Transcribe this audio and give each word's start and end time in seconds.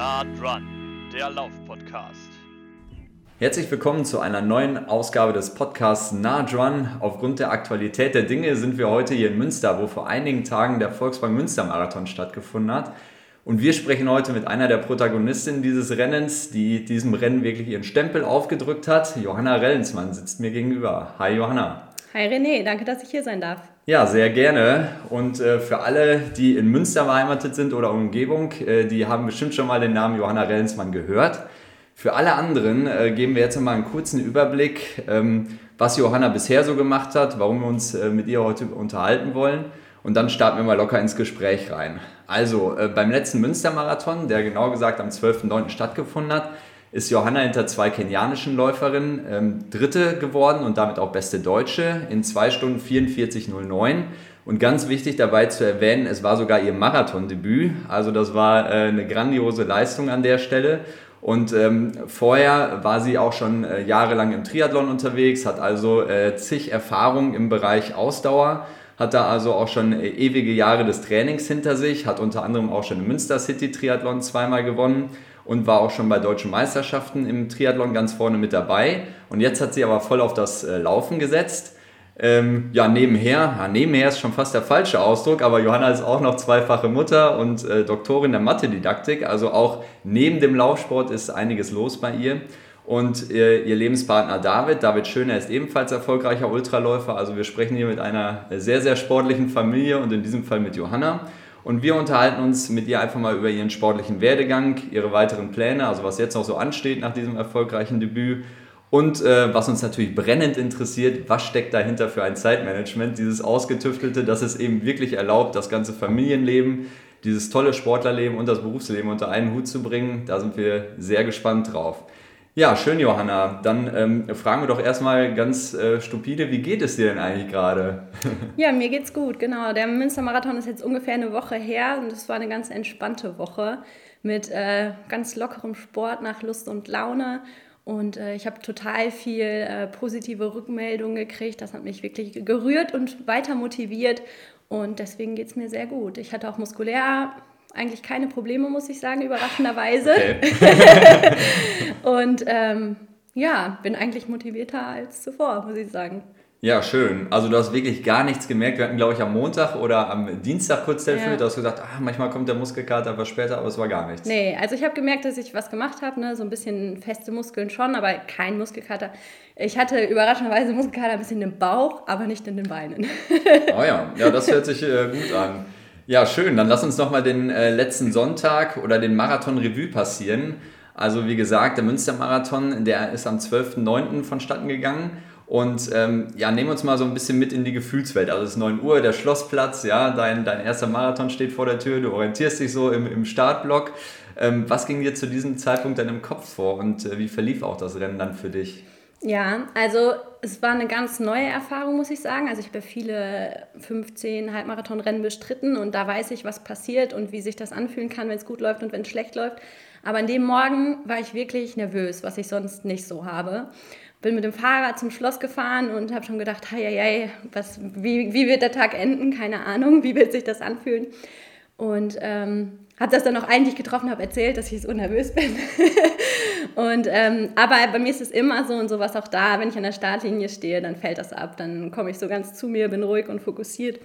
Nah 0.00 0.24
dran, 0.40 1.10
der 1.12 1.28
Lauf-Podcast. 1.28 2.30
Herzlich 3.38 3.70
willkommen 3.70 4.06
zu 4.06 4.18
einer 4.18 4.40
neuen 4.40 4.88
Ausgabe 4.88 5.34
des 5.34 5.52
Podcasts 5.52 6.12
Nah 6.12 6.42
dran. 6.42 6.96
Aufgrund 7.00 7.38
der 7.38 7.50
Aktualität 7.50 8.14
der 8.14 8.22
Dinge 8.22 8.56
sind 8.56 8.78
wir 8.78 8.88
heute 8.88 9.12
hier 9.12 9.28
in 9.28 9.36
Münster, 9.36 9.78
wo 9.78 9.88
vor 9.88 10.08
einigen 10.08 10.42
Tagen 10.42 10.78
der 10.78 10.90
Volksbank 10.90 11.34
Münster 11.34 11.64
Marathon 11.64 12.06
stattgefunden 12.06 12.72
hat. 12.72 12.94
Und 13.44 13.60
wir 13.60 13.74
sprechen 13.74 14.08
heute 14.08 14.32
mit 14.32 14.46
einer 14.46 14.68
der 14.68 14.78
Protagonistinnen 14.78 15.60
dieses 15.60 15.94
Rennens, 15.94 16.50
die 16.50 16.82
diesem 16.82 17.12
Rennen 17.12 17.42
wirklich 17.42 17.68
ihren 17.68 17.84
Stempel 17.84 18.24
aufgedrückt 18.24 18.88
hat. 18.88 19.18
Johanna 19.22 19.56
Rellensmann 19.56 20.14
sitzt 20.14 20.40
mir 20.40 20.50
gegenüber. 20.50 21.14
Hi 21.18 21.34
Johanna. 21.34 21.90
Hi 22.14 22.26
René, 22.26 22.64
danke, 22.64 22.86
dass 22.86 23.02
ich 23.02 23.10
hier 23.10 23.22
sein 23.22 23.42
darf. 23.42 23.69
Ja, 23.86 24.06
sehr 24.06 24.30
gerne. 24.30 24.88
Und 25.08 25.40
äh, 25.40 25.58
für 25.58 25.80
alle, 25.80 26.18
die 26.36 26.56
in 26.56 26.68
Münster 26.68 27.04
beheimatet 27.04 27.54
sind 27.54 27.72
oder 27.72 27.92
Umgebung, 27.92 28.52
äh, 28.52 28.84
die 28.84 29.06
haben 29.06 29.26
bestimmt 29.26 29.54
schon 29.54 29.66
mal 29.66 29.80
den 29.80 29.94
Namen 29.94 30.18
Johanna 30.18 30.42
Rellensmann 30.42 30.92
gehört. 30.92 31.40
Für 31.94 32.12
alle 32.12 32.34
anderen 32.34 32.86
äh, 32.86 33.10
geben 33.10 33.34
wir 33.34 33.42
jetzt 33.42 33.58
mal 33.60 33.74
einen 33.74 33.84
kurzen 33.86 34.20
Überblick, 34.20 35.02
ähm, 35.08 35.58
was 35.78 35.96
Johanna 35.96 36.28
bisher 36.28 36.62
so 36.62 36.76
gemacht 36.76 37.14
hat, 37.14 37.38
warum 37.38 37.60
wir 37.60 37.66
uns 37.68 37.94
äh, 37.94 38.10
mit 38.10 38.26
ihr 38.26 38.42
heute 38.44 38.66
unterhalten 38.66 39.34
wollen. 39.34 39.64
Und 40.02 40.14
dann 40.14 40.30
starten 40.30 40.58
wir 40.58 40.64
mal 40.64 40.76
locker 40.76 40.98
ins 40.98 41.16
Gespräch 41.16 41.70
rein. 41.70 42.00
Also, 42.26 42.76
äh, 42.78 42.88
beim 42.88 43.10
letzten 43.10 43.40
Münstermarathon, 43.40 44.28
der 44.28 44.42
genau 44.42 44.70
gesagt 44.70 45.00
am 45.00 45.08
12.09. 45.08 45.68
stattgefunden 45.70 46.32
hat, 46.32 46.50
ist 46.92 47.10
Johanna 47.10 47.40
hinter 47.40 47.66
zwei 47.66 47.90
kenianischen 47.90 48.56
Läuferinnen 48.56 49.26
ähm, 49.30 49.70
Dritte 49.70 50.16
geworden 50.18 50.64
und 50.64 50.76
damit 50.76 50.98
auch 50.98 51.12
beste 51.12 51.38
Deutsche 51.38 52.02
in 52.10 52.24
2 52.24 52.50
Stunden 52.50 52.80
44,09. 52.80 54.04
Und 54.44 54.58
ganz 54.58 54.88
wichtig 54.88 55.16
dabei 55.16 55.46
zu 55.46 55.64
erwähnen, 55.64 56.06
es 56.06 56.22
war 56.24 56.36
sogar 56.36 56.60
ihr 56.60 56.72
Marathondebüt. 56.72 57.72
Also 57.88 58.10
das 58.10 58.34
war 58.34 58.68
äh, 58.68 58.88
eine 58.88 59.06
grandiose 59.06 59.62
Leistung 59.62 60.10
an 60.10 60.22
der 60.24 60.38
Stelle. 60.38 60.80
Und 61.20 61.52
ähm, 61.52 61.92
vorher 62.06 62.80
war 62.82 63.00
sie 63.00 63.18
auch 63.18 63.34
schon 63.34 63.62
äh, 63.62 63.82
jahrelang 63.82 64.32
im 64.32 64.42
Triathlon 64.42 64.88
unterwegs, 64.88 65.44
hat 65.46 65.60
also 65.60 66.02
äh, 66.02 66.34
zig 66.36 66.72
Erfahrungen 66.72 67.34
im 67.34 67.50
Bereich 67.50 67.94
Ausdauer, 67.94 68.66
hat 68.98 69.12
da 69.12 69.26
also 69.26 69.52
auch 69.52 69.68
schon 69.68 69.92
äh, 69.92 70.08
ewige 70.08 70.50
Jahre 70.50 70.86
des 70.86 71.02
Trainings 71.02 71.46
hinter 71.46 71.76
sich, 71.76 72.06
hat 72.06 72.20
unter 72.20 72.42
anderem 72.42 72.70
auch 72.72 72.84
schon 72.84 73.00
im 73.00 73.06
Münster 73.06 73.38
City 73.38 73.70
Triathlon 73.70 74.22
zweimal 74.22 74.64
gewonnen 74.64 75.10
und 75.50 75.66
war 75.66 75.80
auch 75.80 75.90
schon 75.90 76.08
bei 76.08 76.20
deutschen 76.20 76.50
Meisterschaften 76.50 77.26
im 77.26 77.48
Triathlon 77.48 77.92
ganz 77.92 78.12
vorne 78.12 78.38
mit 78.38 78.52
dabei. 78.52 79.08
Und 79.28 79.40
jetzt 79.40 79.60
hat 79.60 79.74
sie 79.74 79.82
aber 79.82 79.98
voll 79.98 80.20
auf 80.20 80.32
das 80.32 80.62
äh, 80.62 80.78
Laufen 80.78 81.18
gesetzt 81.18 81.76
ähm, 82.22 82.68
ja, 82.74 82.86
nebenher, 82.86 83.54
ja, 83.58 83.68
nebenher 83.68 84.08
ist 84.08 84.20
schon 84.20 84.34
fast 84.34 84.52
der 84.52 84.60
falsche 84.60 85.00
Ausdruck, 85.00 85.40
aber 85.40 85.58
Johanna 85.60 85.88
ist 85.88 86.02
auch 86.02 86.20
noch 86.20 86.36
zweifache 86.36 86.88
Mutter 86.88 87.38
und 87.38 87.64
äh, 87.64 87.82
Doktorin 87.82 88.32
der 88.32 88.42
Mathe-Didaktik. 88.42 89.26
Also 89.26 89.50
auch 89.52 89.84
neben 90.04 90.38
dem 90.38 90.54
Laufsport 90.54 91.10
ist 91.10 91.30
einiges 91.30 91.70
los 91.70 91.98
bei 91.98 92.14
ihr. 92.14 92.42
Und 92.84 93.30
äh, 93.30 93.62
ihr 93.62 93.74
Lebenspartner 93.74 94.38
David, 94.38 94.82
David 94.82 95.06
Schöner 95.06 95.38
ist 95.38 95.48
ebenfalls 95.48 95.92
erfolgreicher 95.92 96.50
Ultraläufer. 96.50 97.16
Also 97.16 97.36
wir 97.36 97.44
sprechen 97.44 97.76
hier 97.76 97.86
mit 97.86 98.00
einer 98.00 98.44
sehr, 98.50 98.82
sehr 98.82 98.96
sportlichen 98.96 99.48
Familie 99.48 99.98
und 99.98 100.12
in 100.12 100.22
diesem 100.22 100.44
Fall 100.44 100.60
mit 100.60 100.76
Johanna. 100.76 101.20
Und 101.62 101.82
wir 101.82 101.94
unterhalten 101.94 102.42
uns 102.42 102.68
mit 102.70 102.88
ihr 102.88 103.00
einfach 103.00 103.20
mal 103.20 103.36
über 103.36 103.50
ihren 103.50 103.70
sportlichen 103.70 104.20
Werdegang, 104.20 104.80
ihre 104.90 105.12
weiteren 105.12 105.50
Pläne, 105.50 105.86
also 105.86 106.02
was 106.02 106.18
jetzt 106.18 106.34
noch 106.34 106.44
so 106.44 106.56
ansteht 106.56 107.00
nach 107.00 107.12
diesem 107.12 107.36
erfolgreichen 107.36 108.00
Debüt 108.00 108.44
und 108.90 109.22
äh, 109.22 109.54
was 109.54 109.68
uns 109.68 109.82
natürlich 109.82 110.14
brennend 110.14 110.56
interessiert, 110.56 111.28
was 111.28 111.44
steckt 111.44 111.72
dahinter 111.72 112.08
für 112.08 112.24
ein 112.24 112.34
Zeitmanagement, 112.34 113.18
dieses 113.18 113.40
ausgetüftelte, 113.40 114.24
das 114.24 114.42
es 114.42 114.56
eben 114.56 114.84
wirklich 114.84 115.12
erlaubt, 115.12 115.54
das 115.54 115.68
ganze 115.68 115.92
Familienleben, 115.92 116.86
dieses 117.22 117.50
tolle 117.50 117.72
Sportlerleben 117.72 118.36
und 118.36 118.46
das 118.46 118.62
Berufsleben 118.62 119.10
unter 119.10 119.30
einen 119.30 119.54
Hut 119.54 119.68
zu 119.68 119.82
bringen. 119.82 120.24
Da 120.26 120.40
sind 120.40 120.56
wir 120.56 120.88
sehr 120.98 121.22
gespannt 121.24 121.72
drauf. 121.72 122.02
Ja, 122.54 122.76
schön, 122.76 122.98
Johanna. 122.98 123.60
Dann 123.62 123.94
ähm, 123.94 124.34
fragen 124.34 124.62
wir 124.62 124.66
doch 124.66 124.82
erstmal 124.82 125.34
ganz 125.34 125.72
äh, 125.72 126.00
stupide, 126.00 126.50
wie 126.50 126.62
geht 126.62 126.82
es 126.82 126.96
dir 126.96 127.10
denn 127.10 127.18
eigentlich 127.18 127.48
gerade? 127.48 128.08
ja, 128.56 128.72
mir 128.72 128.88
geht's 128.88 129.14
gut, 129.14 129.38
genau. 129.38 129.72
Der 129.72 129.86
Münstermarathon 129.86 130.56
ist 130.56 130.66
jetzt 130.66 130.82
ungefähr 130.82 131.14
eine 131.14 131.32
Woche 131.32 131.54
her 131.54 131.98
und 132.00 132.12
es 132.12 132.28
war 132.28 132.36
eine 132.36 132.48
ganz 132.48 132.70
entspannte 132.70 133.38
Woche 133.38 133.78
mit 134.22 134.50
äh, 134.50 134.92
ganz 135.08 135.36
lockerem 135.36 135.74
Sport 135.74 136.22
nach 136.22 136.42
Lust 136.42 136.68
und 136.68 136.88
Laune 136.88 137.40
und 137.84 138.16
äh, 138.16 138.34
ich 138.34 138.46
habe 138.46 138.60
total 138.60 139.10
viel 139.10 139.42
äh, 139.44 139.86
positive 139.86 140.54
Rückmeldungen 140.54 141.16
gekriegt. 141.16 141.60
Das 141.60 141.72
hat 141.72 141.82
mich 141.82 142.02
wirklich 142.02 142.44
gerührt 142.44 142.94
und 142.94 143.26
weiter 143.26 143.54
motiviert. 143.54 144.22
Und 144.68 145.00
deswegen 145.00 145.34
geht 145.34 145.48
es 145.48 145.56
mir 145.56 145.68
sehr 145.68 145.86
gut. 145.86 146.16
Ich 146.16 146.32
hatte 146.32 146.48
auch 146.48 146.58
muskulär 146.58 147.32
eigentlich 147.74 148.02
keine 148.02 148.26
Probleme, 148.26 148.68
muss 148.68 148.88
ich 148.88 149.00
sagen, 149.00 149.22
überraschenderweise. 149.22 150.12
Okay. 150.12 151.36
und 152.02 152.44
ähm, 152.46 152.96
ja, 153.34 153.78
bin 153.82 153.94
eigentlich 153.94 154.28
motivierter 154.28 154.86
als 154.86 155.22
zuvor, 155.22 155.64
muss 155.66 155.76
ich 155.76 155.90
sagen. 155.90 156.22
Ja, 156.62 156.82
schön. 156.82 157.26
Also 157.30 157.48
du 157.48 157.56
hast 157.56 157.72
wirklich 157.72 158.04
gar 158.04 158.22
nichts 158.22 158.46
gemerkt. 158.46 158.76
Wir 158.76 158.84
hatten, 158.84 158.98
glaube 158.98 159.14
ich, 159.14 159.20
am 159.20 159.32
Montag 159.32 159.76
oder 159.76 160.10
am 160.10 160.42
Dienstag 160.42 160.84
kurz 160.84 161.06
telefoniert. 161.06 161.32
Ja. 161.32 161.38
Du 161.38 161.44
hast 161.46 161.56
gesagt, 161.56 161.80
ah, 161.80 161.98
manchmal 162.00 162.28
kommt 162.28 162.48
der 162.48 162.54
Muskelkater 162.54 163.12
etwas 163.12 163.28
später, 163.28 163.56
aber 163.56 163.68
es 163.68 163.78
war 163.78 163.88
gar 163.88 164.06
nichts. 164.10 164.28
Nee, 164.28 164.54
also 164.60 164.74
ich 164.74 164.84
habe 164.84 164.92
gemerkt, 164.92 165.24
dass 165.24 165.38
ich 165.38 165.54
was 165.54 165.70
gemacht 165.70 166.02
habe. 166.02 166.20
Ne? 166.20 166.36
So 166.36 166.42
ein 166.42 166.50
bisschen 166.50 166.98
feste 166.98 167.32
Muskeln 167.32 167.70
schon, 167.70 167.94
aber 167.94 168.12
kein 168.12 168.58
Muskelkater. 168.58 169.10
Ich 169.56 169.78
hatte 169.78 170.04
überraschenderweise 170.04 170.74
Muskelkater 170.74 171.12
ein 171.12 171.18
bisschen 171.18 171.40
im 171.40 171.58
Bauch, 171.58 172.02
aber 172.06 172.26
nicht 172.26 172.46
in 172.46 172.58
den 172.58 172.68
Beinen. 172.68 173.06
oh 173.74 173.82
ja, 173.82 174.12
ja, 174.16 174.30
das 174.30 174.50
hört 174.50 174.66
sich 174.66 174.82
äh, 174.82 175.08
gut 175.08 175.32
an. 175.32 175.64
Ja, 176.10 176.26
schön. 176.26 176.56
Dann 176.56 176.66
lass 176.66 176.82
uns 176.82 176.98
nochmal 176.98 177.22
den 177.22 177.50
äh, 177.50 177.70
letzten 177.70 178.10
Sonntag 178.10 178.78
oder 178.78 178.98
den 178.98 179.14
Marathon 179.14 179.58
Revue 179.58 179.86
passieren. 179.86 180.56
Also 180.92 181.28
wie 181.28 181.36
gesagt, 181.36 181.76
der 181.76 181.84
Münstermarathon, 181.84 182.84
der 182.84 183.12
ist 183.12 183.28
am 183.28 183.38
12.09. 183.38 184.24
vonstatten 184.24 184.66
gegangen. 184.66 185.18
Und 185.46 185.88
ähm, 185.94 186.26
ja, 186.34 186.50
nehmen 186.50 186.68
uns 186.68 186.82
mal 186.82 186.98
so 186.98 187.04
ein 187.04 187.14
bisschen 187.14 187.38
mit 187.38 187.52
in 187.52 187.62
die 187.62 187.70
Gefühlswelt. 187.70 188.28
Also 188.28 188.42
es 188.42 188.50
ist 188.50 188.56
9 188.56 188.82
Uhr, 188.82 189.00
der 189.02 189.12
Schlossplatz, 189.12 189.84
ja, 189.84 190.10
dein, 190.10 190.44
dein 190.44 190.58
erster 190.66 190.88
Marathon 190.88 191.30
steht 191.30 191.52
vor 191.52 191.66
der 191.66 191.78
Tür, 191.78 192.00
du 192.00 192.12
orientierst 192.12 192.58
dich 192.58 192.72
so 192.72 192.90
im, 192.90 193.06
im 193.06 193.24
Startblock. 193.24 193.92
Ähm, 194.36 194.64
was 194.66 194.88
ging 194.88 195.02
dir 195.02 195.14
zu 195.14 195.28
diesem 195.28 195.58
Zeitpunkt 195.58 196.00
dann 196.00 196.08
im 196.08 196.22
Kopf 196.22 196.52
vor 196.52 196.78
und 196.78 197.06
äh, 197.06 197.18
wie 197.18 197.28
verlief 197.28 197.62
auch 197.62 197.76
das 197.76 197.94
Rennen 198.00 198.18
dann 198.18 198.34
für 198.34 198.50
dich? 198.50 198.82
Ja, 199.22 199.68
also 199.74 200.14
es 200.40 200.62
war 200.62 200.70
eine 200.70 200.86
ganz 200.86 201.20
neue 201.20 201.46
Erfahrung, 201.46 201.96
muss 201.96 202.10
ich 202.10 202.20
sagen. 202.20 202.48
Also 202.48 202.60
ich 202.60 202.68
habe 202.68 202.80
viele 202.80 203.66
15 203.78 204.54
Halbmarathonrennen 204.54 205.20
bestritten 205.20 205.76
und 205.76 205.94
da 205.94 206.06
weiß 206.06 206.30
ich, 206.30 206.44
was 206.44 206.64
passiert 206.64 207.12
und 207.12 207.30
wie 207.30 207.42
sich 207.42 207.56
das 207.56 207.72
anfühlen 207.72 208.08
kann, 208.08 208.28
wenn 208.28 208.38
es 208.38 208.46
gut 208.46 208.60
läuft 208.60 208.82
und 208.82 208.92
wenn 208.92 209.02
es 209.02 209.08
schlecht 209.08 209.34
läuft. 209.34 209.60
Aber 210.02 210.18
an 210.18 210.26
dem 210.26 210.44
Morgen 210.44 210.98
war 211.04 211.20
ich 211.20 211.34
wirklich 211.34 211.76
nervös, 211.76 212.22
was 212.22 212.38
ich 212.38 212.48
sonst 212.48 212.86
nicht 212.86 213.06
so 213.06 213.26
habe 213.26 213.68
bin 214.22 214.34
mit 214.34 214.44
dem 214.44 214.52
Fahrrad 214.52 214.98
zum 214.98 215.10
Schloss 215.10 215.40
gefahren 215.40 215.90
und 215.90 216.12
habe 216.12 216.24
schon 216.26 216.38
gedacht, 216.38 216.70
hei, 216.70 216.82
hei, 216.82 217.30
was, 217.52 217.80
wie, 217.80 218.32
wie 218.34 218.46
wird 218.46 218.62
der 218.62 218.72
Tag 218.72 218.94
enden? 218.94 219.36
Keine 219.36 219.64
Ahnung, 219.64 220.02
wie 220.02 220.14
wird 220.14 220.32
sich 220.32 220.44
das 220.44 220.60
anfühlen? 220.60 221.06
Und 221.76 222.18
ähm, 222.20 222.80
habe 222.98 223.12
das 223.12 223.24
dann 223.24 223.36
auch 223.38 223.48
eigentlich 223.48 223.76
getroffen, 223.76 224.10
habe 224.10 224.22
erzählt, 224.22 224.58
dass 224.58 224.70
ich 224.70 224.82
so 224.82 224.92
nervös 224.92 225.34
bin. 225.34 225.56
und, 226.74 227.06
ähm, 227.08 227.50
aber 227.56 227.76
bei 227.92 227.98
mir 227.98 228.10
ist 228.10 228.20
es 228.20 228.30
immer 228.30 228.64
so 228.64 228.74
und 228.74 228.88
sowas 228.88 229.16
auch 229.16 229.28
da, 229.28 229.60
wenn 229.60 229.68
ich 229.68 229.76
an 229.76 229.82
der 229.82 229.92
Startlinie 229.92 230.48
stehe, 230.48 230.80
dann 230.80 230.96
fällt 230.96 231.18
das 231.18 231.32
ab, 231.32 231.56
dann 231.56 231.90
komme 231.90 232.10
ich 232.10 232.18
so 232.18 232.28
ganz 232.28 232.54
zu 232.54 232.68
mir, 232.68 232.88
bin 232.88 233.02
ruhig 233.02 233.28
und 233.28 233.40
fokussiert 233.40 234.00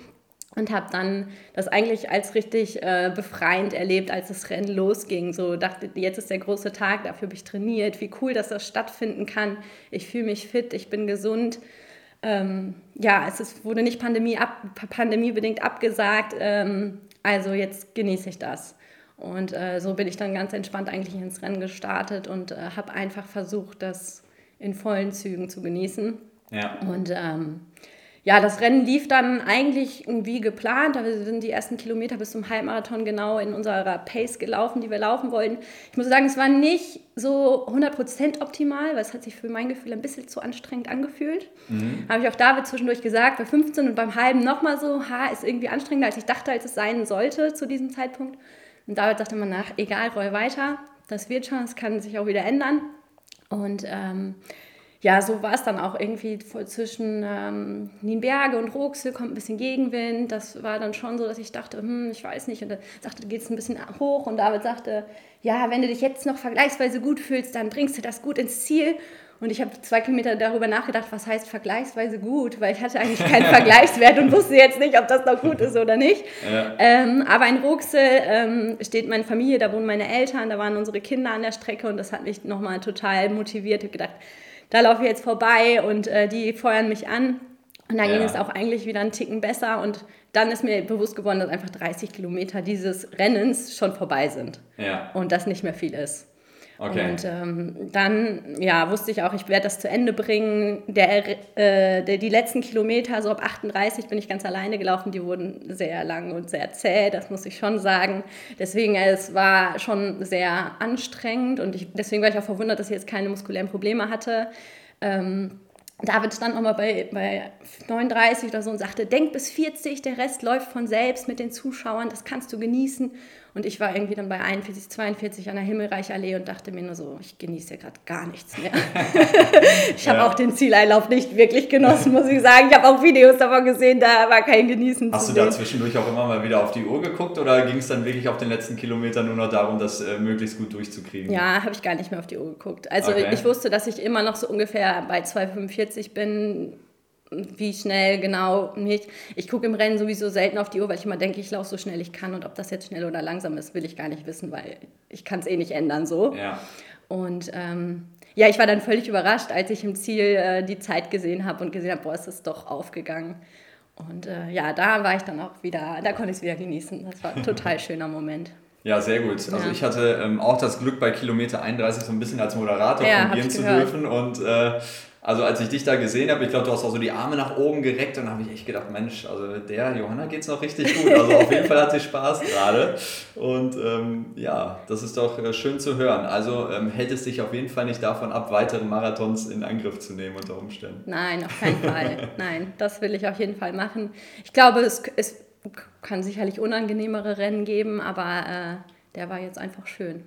und 0.55 0.71
habe 0.71 0.87
dann 0.91 1.27
das 1.53 1.67
eigentlich 1.67 2.09
als 2.09 2.33
richtig 2.33 2.81
äh, 2.81 3.11
befreiend 3.13 3.73
erlebt, 3.73 4.09
als 4.11 4.29
das 4.29 4.49
Rennen 4.49 4.73
losging. 4.73 5.33
So 5.33 5.55
dachte, 5.57 5.89
jetzt 5.95 6.17
ist 6.17 6.29
der 6.29 6.39
große 6.39 6.71
Tag, 6.71 7.03
dafür 7.03 7.27
habe 7.27 7.35
ich 7.35 7.43
trainiert, 7.43 8.01
wie 8.01 8.09
cool, 8.21 8.33
dass 8.33 8.49
das 8.49 8.65
stattfinden 8.67 9.25
kann. 9.25 9.57
Ich 9.91 10.07
fühle 10.07 10.25
mich 10.25 10.47
fit, 10.47 10.73
ich 10.73 10.89
bin 10.89 11.07
gesund. 11.07 11.59
Ähm, 12.21 12.75
ja, 12.95 13.27
es 13.27 13.39
ist, 13.39 13.65
wurde 13.65 13.83
nicht 13.83 13.99
Pandemie 13.99 14.37
ab, 14.37 14.57
pandemiebedingt 14.89 15.61
abgesagt, 15.61 16.33
ähm, 16.39 16.99
also 17.21 17.53
jetzt 17.53 17.93
genieße 17.93 18.29
ich 18.29 18.40
das. 18.40 18.75
Und 19.17 19.53
äh, 19.53 19.79
so 19.79 19.94
bin 19.94 20.08
ich 20.08 20.17
dann 20.17 20.34
ganz 20.34 20.53
entspannt 20.53 20.90
eigentlich 20.90 21.16
ins 21.16 21.41
Rennen 21.41 21.62
gestartet 21.62 22.28
und 22.28 22.52
äh, 22.52 22.58
habe 22.76 22.94
einfach 22.94 23.26
versucht, 23.26 23.82
das 23.82 24.23
in 24.59 24.73
vollen 24.73 25.12
Zügen 25.12 25.50
zu 25.50 25.62
genießen. 25.62 26.17
Ja. 26.52 26.79
Und 26.82 27.12
ähm, 27.14 27.62
ja, 28.26 28.41
das 28.41 28.59
Rennen 28.59 28.85
lief 28.85 29.08
dann 29.08 29.40
eigentlich 29.40 30.06
wie 30.08 30.41
geplant. 30.41 30.96
Wir 30.96 31.23
sind 31.23 31.44
die 31.44 31.52
ersten 31.52 31.78
Kilometer 31.78 32.17
bis 32.17 32.32
zum 32.32 32.50
Halbmarathon 32.50 33.06
genau 33.06 33.38
in 33.38 33.53
unserer 33.53 34.00
Pace 34.00 34.40
gelaufen, 34.40 34.82
die 34.82 34.90
wir 34.90 34.97
laufen 34.97 35.32
wollten. 35.32 35.59
Ich 35.91 35.97
muss 35.97 36.08
sagen, 36.08 36.26
es 36.26 36.35
war 36.35 36.50
nicht 36.50 37.02
so 37.16 37.67
100% 37.67 38.41
optimal, 38.41 38.94
weil 38.94 39.02
es 39.02 39.14
hat 39.14 39.22
sich 39.22 39.35
für 39.35 39.47
mein 39.47 39.70
Gefühl 39.70 39.94
ein 39.94 40.02
bisschen 40.02 40.28
zu 40.28 40.41
anstrengend 40.41 40.90
angefühlt. 40.90 41.52
Mhm. 41.70 42.06
Habe 42.09 42.23
ich 42.23 42.28
auch 42.28 42.35
David 42.35 42.66
zwischendurch 42.66 43.02
gesagt, 43.02 43.38
bei 43.38 43.46
15 43.46 43.90
und 43.90 43.96
beim 43.96 44.16
halben 44.16 44.44
nochmal 44.44 44.79
so, 44.79 45.08
ha, 45.08 45.28
ist 45.28 45.44
irgendwie 45.44 45.70
anstrengender, 45.70 46.08
als 46.08 46.17
ich 46.17 46.26
dachte, 46.26 46.52
als 46.52 46.66
es 46.66 46.73
sein 46.73 47.06
sollte 47.06 47.53
zu 47.53 47.67
diesem 47.67 47.91
Zeitpunkt. 47.91 48.40
Und 48.87 48.97
David 48.97 49.17
sagte 49.17 49.35
immer 49.35 49.46
nach, 49.46 49.72
egal, 49.78 50.09
roll 50.09 50.32
weiter, 50.32 50.78
das 51.08 51.29
wird 51.29 51.46
schon, 51.46 51.61
das 51.61 51.76
kann 51.76 52.02
sich 52.02 52.17
auch 52.20 52.26
wieder 52.26 52.43
ändern. 52.43 52.82
Und 53.49 53.84
ähm, 53.85 54.35
ja, 55.02 55.22
so 55.22 55.43
war 55.43 55.53
es 55.53 55.64
dann 55.64 55.79
auch 55.79 55.99
irgendwie 55.99 56.40
zwischen 56.40 57.23
ähm, 57.23 57.91
Nienberge 58.02 58.58
und 58.58 58.70
Roxel, 58.70 59.11
kommt 59.11 59.32
ein 59.32 59.35
bisschen 59.35 59.58
Gegenwind. 59.58 60.32
Das 60.32 60.64
war 60.64 60.79
dann 60.79 60.96
schon 60.96 61.20
so, 61.20 61.28
dass 61.28 61.37
ich 61.37 61.52
dachte, 61.52 61.78
hm, 61.78 62.09
ich 62.09 62.23
weiß 62.23 62.47
nicht. 62.47 62.64
Und 62.64 62.70
dann 62.70 62.79
sagte, 63.02 63.28
geht 63.28 63.41
es 63.41 63.49
ein 63.52 63.55
bisschen 63.55 63.78
hoch. 63.99 64.26
Und 64.26 64.37
David 64.37 64.64
sagte, 64.64 65.05
ja, 65.43 65.70
wenn 65.70 65.84
du 65.84 65.88
dich 65.88 66.02
jetzt 66.02 66.26
noch 66.26 66.38
vergleichsweise 66.38 67.02
gut 67.02 67.20
fühlst, 67.20 67.53
dann 67.53 67.70
bringst 67.70 67.97
du 67.97 68.02
das 68.02 68.23
gut 68.23 68.40
ins 68.40 68.66
Ziel. 68.66 68.96
Und 69.41 69.52
ich 69.52 69.59
habe 69.59 69.72
zwei 69.82 69.99
Kilometer 69.99 70.35
darüber 70.37 70.67
nachgedacht, 70.67 71.08
was 71.11 71.28
heißt 71.28 71.49
vergleichsweise 71.49 72.20
gut, 72.20 72.61
weil 72.61 72.73
ich 72.73 72.82
hatte 72.82 72.99
eigentlich 72.99 73.20
keinen 73.20 73.46
Vergleichswert 73.53 74.17
und 74.17 74.32
wusste 74.32 74.55
jetzt 74.55 74.79
nicht, 74.79 74.97
ob 74.97 75.08
das 75.08 75.26
noch 75.26 75.41
gut 75.41 75.59
ist 75.59 75.76
oder 75.76 75.97
nicht. 75.97 76.23
Ja. 76.49 76.73
Ähm, 76.79 77.23
aber 77.28 77.47
in 77.47 77.58
Ruxel 77.58 77.99
ähm, 78.02 78.78
steht 78.82 79.09
meine 79.09 79.26
Familie, 79.26 79.58
da 79.59 79.73
wohnen 79.73 79.85
meine 79.85 80.08
Eltern, 80.08 80.49
da 80.49 80.58
waren 80.58 80.78
unsere 80.78 81.02
Kinder 81.02 81.32
an 81.32 81.41
der 81.41 81.52
Strecke 81.52 81.87
und 81.87 81.97
das 81.97 82.14
hat 82.14 82.23
mich 82.23 82.46
nochmal 82.46 82.79
total 82.79 83.29
motiviert. 83.29 83.84
Ich 83.84 83.90
habe 83.90 83.97
gedacht, 83.97 84.16
da 84.70 84.79
laufe 84.79 85.03
ich 85.03 85.09
jetzt 85.09 85.23
vorbei 85.23 85.81
und 85.81 86.08
äh, 86.08 86.28
die 86.29 86.53
feuern 86.53 86.88
mich 86.88 87.08
an. 87.08 87.41
Und 87.90 87.97
dann 87.97 88.09
ja. 88.09 88.17
ging 88.17 88.26
es 88.26 88.35
auch 88.35 88.49
eigentlich 88.49 88.85
wieder 88.85 89.02
einen 89.02 89.11
Ticken 89.11 89.41
besser 89.41 89.81
und 89.81 90.05
dann 90.31 90.52
ist 90.52 90.64
mir 90.64 90.81
bewusst 90.81 91.16
geworden, 91.16 91.40
dass 91.40 91.49
einfach 91.49 91.70
30 91.70 92.11
Kilometer 92.11 92.61
dieses 92.61 93.08
Rennens 93.20 93.78
schon 93.78 93.93
vorbei 93.93 94.28
sind 94.29 94.59
ja. 94.78 95.11
und 95.14 95.31
das 95.31 95.46
nicht 95.46 95.64
mehr 95.64 95.73
viel 95.73 95.93
ist. 95.93 96.28
Okay. 96.77 97.11
Und 97.11 97.23
ähm, 97.23 97.91
dann 97.91 98.57
ja, 98.59 98.91
wusste 98.91 99.11
ich 99.11 99.23
auch, 99.23 99.33
ich 99.33 99.47
werde 99.47 99.63
das 99.63 99.79
zu 99.79 99.87
Ende 99.87 100.11
bringen. 100.11 100.83
Der, 100.87 101.57
äh, 101.57 102.03
der, 102.03 102.17
die 102.17 102.29
letzten 102.29 102.61
Kilometer, 102.61 103.22
so 103.22 103.29
ab 103.29 103.41
38, 103.41 104.07
bin 104.07 104.17
ich 104.17 104.27
ganz 104.27 104.43
alleine 104.43 104.77
gelaufen. 104.77 105.11
Die 105.11 105.23
wurden 105.23 105.73
sehr 105.73 106.03
lang 106.03 106.33
und 106.33 106.49
sehr 106.49 106.73
zäh, 106.73 107.09
das 107.09 107.29
muss 107.29 107.45
ich 107.45 107.57
schon 107.57 107.79
sagen. 107.79 108.23
Deswegen, 108.59 108.95
es 108.95 109.33
war 109.33 109.79
schon 109.79 110.25
sehr 110.25 110.72
anstrengend 110.79 111.61
und 111.61 111.75
ich, 111.75 111.87
deswegen 111.93 112.22
war 112.22 112.29
ich 112.29 112.37
auch 112.37 112.43
verwundert, 112.43 112.79
dass 112.79 112.87
ich 112.87 112.95
jetzt 112.95 113.07
keine 113.07 113.29
muskulären 113.29 113.69
Probleme 113.69 114.09
hatte. 114.09 114.47
Ähm, 114.99 115.59
David 116.01 116.33
stand 116.33 116.55
nochmal 116.55 116.73
bei, 116.73 117.07
bei 117.11 117.51
39 117.87 118.49
oder 118.49 118.61
so 118.61 118.69
und 118.69 118.79
sagte, 118.79 119.05
denk 119.05 119.31
bis 119.31 119.49
40, 119.49 120.01
der 120.01 120.17
Rest 120.17 120.43
läuft 120.43 120.71
von 120.71 120.87
selbst 120.87 121.29
mit 121.29 121.39
den 121.39 121.51
Zuschauern, 121.51 122.09
das 122.09 122.25
kannst 122.25 122.51
du 122.51 122.59
genießen. 122.59 123.11
Und 123.55 123.66
ich 123.66 123.79
war 123.79 123.96
irgendwie 123.96 124.16
dann 124.16 124.28
bei 124.28 124.41
41, 124.41 124.90
42 124.90 125.49
an 125.49 125.55
der 125.55 125.63
Himmelreichallee 125.63 126.35
und 126.35 126.46
dachte 126.46 126.73
mir 126.73 126.81
nur 126.81 126.93
so, 126.93 127.17
ich 127.22 127.37
genieße 127.37 127.75
ja 127.75 127.79
gerade 127.79 127.97
gar 128.05 128.28
nichts 128.28 128.57
mehr. 128.57 128.69
ich 129.96 130.09
habe 130.09 130.19
ja. 130.19 130.28
auch 130.28 130.34
den 130.34 130.53
Zieleinlauf 130.53 131.07
nicht 131.07 131.37
wirklich 131.37 131.69
genossen, 131.69 132.11
muss 132.11 132.28
ich 132.28 132.41
sagen. 132.41 132.67
Ich 132.69 132.75
habe 132.75 132.85
auch 132.90 133.02
Videos 133.02 133.37
davon 133.37 133.63
gesehen, 133.63 134.02
da 134.02 134.29
war 134.29 134.41
kein 134.41 134.67
Genießen 134.67 135.09
Hast 135.13 135.29
du 135.29 135.34
da 135.34 135.49
zwischendurch 135.49 135.97
auch 135.97 136.05
immer 136.05 136.28
mal 136.28 136.43
wieder 136.43 136.61
auf 136.61 136.72
die 136.72 136.84
Uhr 136.84 137.02
geguckt 137.02 137.37
oder 137.37 137.66
ging 137.66 137.78
es 137.78 137.87
dann 137.87 138.03
wirklich 138.03 138.28
auf 138.28 138.35
den 138.35 138.49
letzten 138.49 138.75
Kilometern 138.75 139.25
nur 139.25 139.37
noch 139.37 139.49
darum, 139.49 139.79
das 139.79 140.02
äh, 140.02 140.19
möglichst 140.19 140.57
gut 140.57 140.73
durchzukriegen? 140.73 141.31
Ja, 141.31 141.63
habe 141.63 141.72
ich 141.72 141.81
gar 141.81 141.96
nicht 141.96 142.11
mehr 142.11 142.19
auf 142.19 142.28
die 142.28 142.37
Uhr 142.37 142.52
geguckt. 142.52 142.91
Also 142.91 143.11
okay. 143.11 143.29
ich 143.31 143.46
wusste, 143.46 143.69
dass 143.69 143.87
ich 143.87 144.03
immer 144.03 144.22
noch 144.22 144.35
so 144.35 144.49
ungefähr 144.49 145.05
bei 145.07 145.22
2,45 145.22 146.13
bin 146.13 146.73
wie 147.31 147.73
schnell 147.73 148.19
genau 148.19 148.73
nicht. 148.75 149.07
Ich 149.35 149.47
gucke 149.47 149.66
im 149.66 149.73
Rennen 149.73 149.97
sowieso 149.97 150.29
selten 150.29 150.57
auf 150.57 150.69
die 150.69 150.81
Uhr, 150.81 150.89
weil 150.89 150.97
ich 150.97 151.05
immer 151.05 151.17
denke, 151.17 151.39
ich 151.39 151.49
laufe 151.51 151.69
so 151.69 151.77
schnell 151.77 151.99
ich 151.99 152.11
kann 152.11 152.33
und 152.33 152.45
ob 152.45 152.55
das 152.55 152.69
jetzt 152.69 152.87
schnell 152.87 153.05
oder 153.05 153.22
langsam 153.22 153.57
ist, 153.57 153.73
will 153.73 153.83
ich 153.83 153.95
gar 153.95 154.09
nicht 154.09 154.27
wissen, 154.27 154.51
weil 154.51 154.77
ich 155.09 155.25
kann 155.25 155.39
es 155.39 155.47
eh 155.47 155.57
nicht 155.57 155.72
ändern 155.72 156.05
so. 156.05 156.35
Ja. 156.35 156.59
Und 157.07 157.51
ähm, 157.53 158.05
ja, 158.35 158.47
ich 158.47 158.59
war 158.59 158.67
dann 158.67 158.81
völlig 158.81 159.07
überrascht, 159.07 159.51
als 159.51 159.69
ich 159.69 159.83
im 159.83 159.95
Ziel 159.95 160.23
äh, 160.23 160.63
die 160.63 160.79
Zeit 160.79 161.09
gesehen 161.09 161.45
habe 161.45 161.63
und 161.63 161.72
gesehen 161.72 161.91
habe, 161.91 162.01
boah, 162.03 162.13
es 162.13 162.27
ist 162.27 162.45
doch 162.45 162.67
aufgegangen. 162.67 163.35
Und 163.95 164.28
äh, 164.28 164.49
ja, 164.49 164.73
da 164.73 165.03
war 165.03 165.16
ich 165.16 165.21
dann 165.21 165.39
auch 165.39 165.51
wieder, 165.61 165.99
da 166.03 166.11
konnte 166.11 166.31
ich 166.31 166.37
es 166.37 166.43
wieder 166.43 166.55
genießen. 166.55 167.05
Das 167.09 167.23
war 167.23 167.35
ein 167.35 167.43
total 167.43 167.79
schöner 167.79 168.07
Moment. 168.07 168.51
Ja, 168.83 169.01
sehr 169.01 169.21
gut. 169.21 169.33
Also 169.33 169.57
ja. 169.57 169.71
ich 169.71 169.81
hatte 169.81 170.21
ähm, 170.23 170.39
auch 170.39 170.59
das 170.59 170.79
Glück, 170.79 170.99
bei 170.99 171.11
Kilometer 171.11 171.61
31 171.61 172.03
so 172.03 172.11
ein 172.11 172.19
bisschen 172.19 172.39
als 172.39 172.55
Moderator 172.55 173.07
ja, 173.07 173.28
fungieren 173.28 173.49
zu 173.49 173.63
dürfen 173.63 174.05
und 174.05 174.39
äh, 174.41 174.79
also 175.25 175.43
als 175.43 175.59
ich 175.59 175.69
dich 175.69 175.83
da 175.83 175.95
gesehen 175.95 176.29
habe, 176.29 176.43
ich 176.43 176.51
glaube, 176.51 176.67
du 176.67 176.72
hast 176.72 176.83
auch 176.83 176.91
so 176.91 176.99
die 176.99 177.09
Arme 177.09 177.35
nach 177.35 177.57
oben 177.57 177.81
gereckt 177.81 178.19
und 178.19 178.29
habe 178.29 178.43
ich 178.43 178.51
echt 178.51 178.67
gedacht, 178.67 178.91
Mensch, 178.91 179.25
also 179.25 179.57
der 179.57 179.97
Johanna 179.97 180.27
geht 180.27 180.41
es 180.41 180.47
noch 180.47 180.61
richtig 180.61 180.93
gut. 180.93 181.11
Also 181.11 181.33
auf 181.33 181.51
jeden 181.51 181.66
Fall 181.66 181.81
hat 181.81 181.91
sie 181.91 181.99
Spaß 181.99 182.41
gerade. 182.41 182.95
Und 183.33 183.75
ähm, 183.75 184.27
ja, 184.35 184.77
das 184.87 185.01
ist 185.01 185.17
doch 185.17 185.39
äh, 185.39 185.51
schön 185.51 185.79
zu 185.79 185.97
hören. 185.97 186.27
Also 186.27 186.69
ähm, 186.69 186.91
hält 186.91 187.11
es 187.11 187.23
dich 187.23 187.41
auf 187.41 187.55
jeden 187.55 187.69
Fall 187.69 187.85
nicht 187.85 188.03
davon 188.03 188.31
ab, 188.31 188.51
weitere 188.51 188.85
Marathons 188.85 189.47
in 189.47 189.63
Angriff 189.63 189.97
zu 189.97 190.13
nehmen 190.13 190.35
unter 190.35 190.59
Umständen. 190.59 191.01
Nein, 191.07 191.43
auf 191.43 191.59
keinen 191.59 191.81
Fall. 191.81 192.29
Nein, 192.37 192.73
das 192.78 193.01
will 193.01 193.16
ich 193.16 193.28
auf 193.28 193.39
jeden 193.39 193.55
Fall 193.55 193.73
machen. 193.73 194.11
Ich 194.43 194.53
glaube, 194.53 194.81
es, 194.81 195.01
es 195.16 195.43
kann 196.03 196.21
sicherlich 196.21 196.59
unangenehmere 196.59 197.39
Rennen 197.39 197.66
geben, 197.66 197.99
aber 197.99 198.45
äh, 198.47 198.75
der 199.16 199.28
war 199.31 199.39
jetzt 199.39 199.57
einfach 199.57 199.87
schön. 199.87 200.23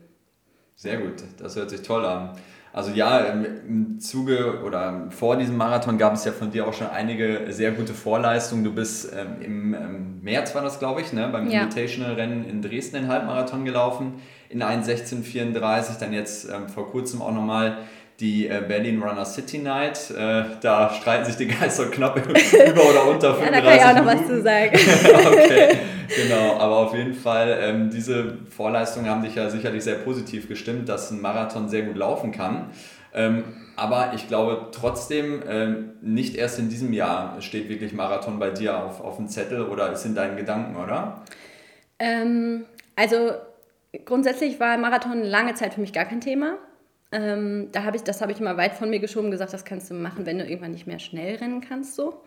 Sehr 0.75 0.97
gut, 0.97 1.23
das 1.41 1.55
hört 1.55 1.71
sich 1.71 1.83
toll 1.83 2.05
an. 2.05 2.37
Also 2.79 2.93
ja, 2.93 3.19
im 3.19 3.99
Zuge 3.99 4.63
oder 4.65 5.09
vor 5.11 5.37
diesem 5.37 5.57
Marathon 5.57 5.99
gab 5.99 6.15
es 6.15 6.25
ja 6.25 6.31
von 6.31 6.53
dir 6.53 6.65
auch 6.65 6.73
schon 6.73 6.87
einige 6.87 7.47
sehr 7.49 7.73
gute 7.73 7.93
Vorleistungen. 7.93 8.63
Du 8.63 8.73
bist 8.73 9.13
ähm, 9.13 9.43
im 9.43 9.75
ähm, 9.75 10.21
März 10.23 10.55
war 10.55 10.63
das, 10.63 10.79
glaube 10.79 11.01
ich, 11.01 11.13
ne, 11.13 11.29
beim 11.33 11.51
ja. 11.51 11.63
Invitational-Rennen 11.63 12.49
in 12.49 12.63
Dresden 12.63 12.95
den 12.95 13.09
Halbmarathon 13.09 13.65
gelaufen 13.65 14.23
in 14.49 14.63
1,1634, 14.63 15.99
dann 15.99 16.13
jetzt 16.13 16.49
ähm, 16.49 16.69
vor 16.69 16.89
kurzem 16.89 17.21
auch 17.21 17.33
nochmal 17.33 17.79
die 18.21 18.49
äh, 18.49 18.63
Berlin 18.67 19.01
Runner 19.01 19.25
City 19.25 19.59
Night. 19.59 20.11
Äh, 20.11 20.45
da 20.61 20.91
streiten 20.91 21.25
sich 21.25 21.37
die 21.37 21.47
Geister 21.47 21.87
knapp 21.87 22.17
über 22.27 22.85
oder 22.91 23.09
unter 23.09 23.35
35 23.35 23.45
Ja, 23.45 23.51
da 23.51 23.61
kann 23.61 23.77
ich 23.77 23.85
auch 23.85 24.05
noch 24.05 24.13
was 24.13 24.27
zu 24.27 24.43
sagen. 24.43 24.75
okay, 25.27 25.79
genau. 26.09 26.59
Aber 26.59 26.79
auf 26.79 26.95
jeden 26.95 27.15
Fall, 27.15 27.59
ähm, 27.61 27.91
diese 27.91 28.39
Vorleistungen 28.51 29.09
haben 29.09 29.23
dich 29.23 29.37
ja 29.37 29.49
sicherlich 29.51 29.85
sehr 29.85 29.97
positiv 29.97 30.49
gestimmt, 30.49 30.89
dass 30.89 31.11
ein 31.11 31.21
Marathon 31.21 31.69
sehr 31.69 31.83
gut 31.83 31.97
laufen 31.97 32.33
kann. 32.33 32.71
Ähm, 33.15 33.45
aber 33.77 34.13
ich 34.15 34.27
glaube 34.27 34.69
trotzdem, 34.73 35.43
ähm, 35.49 35.93
nicht 36.03 36.35
erst 36.35 36.59
in 36.59 36.69
diesem 36.69 36.93
Jahr 36.93 37.41
steht 37.41 37.69
wirklich 37.69 37.93
Marathon 37.93 38.41
bei 38.41 38.51
dir 38.51 38.83
auf, 38.83 39.01
auf 39.01 39.17
dem 39.17 39.29
Zettel 39.29 39.63
oder 39.63 39.93
ist 39.93 40.05
in 40.05 40.17
deinen 40.17 40.37
Gedanken, 40.37 40.77
oder? 40.77 41.23
Ähm, 42.01 42.65
also 42.97 43.31
grundsätzlich 44.05 44.59
war 44.59 44.77
Marathon 44.77 45.23
lange 45.23 45.55
Zeit 45.55 45.75
für 45.75 45.81
mich 45.81 45.93
gar 45.93 46.05
kein 46.05 46.21
Thema. 46.21 46.59
Ähm, 47.11 47.69
da 47.73 47.85
habe 47.85 47.97
ich, 47.97 48.03
das 48.03 48.21
habe 48.21 48.33
ich 48.33 48.41
immer 48.41 48.57
weit 48.57 48.75
von 48.75 48.91
mir 48.91 48.99
geschoben, 48.99 49.31
gesagt, 49.31 49.53
das 49.53 49.65
kannst 49.65 49.91
du 49.91 49.95
machen, 49.95 50.27
wenn 50.27 50.39
du 50.39 50.45
irgendwann 50.45 50.73
nicht 50.73 50.87
mehr 50.87 50.99
schnell 50.99 51.37
rennen 51.37 51.61
kannst, 51.61 51.95
so. 51.95 52.23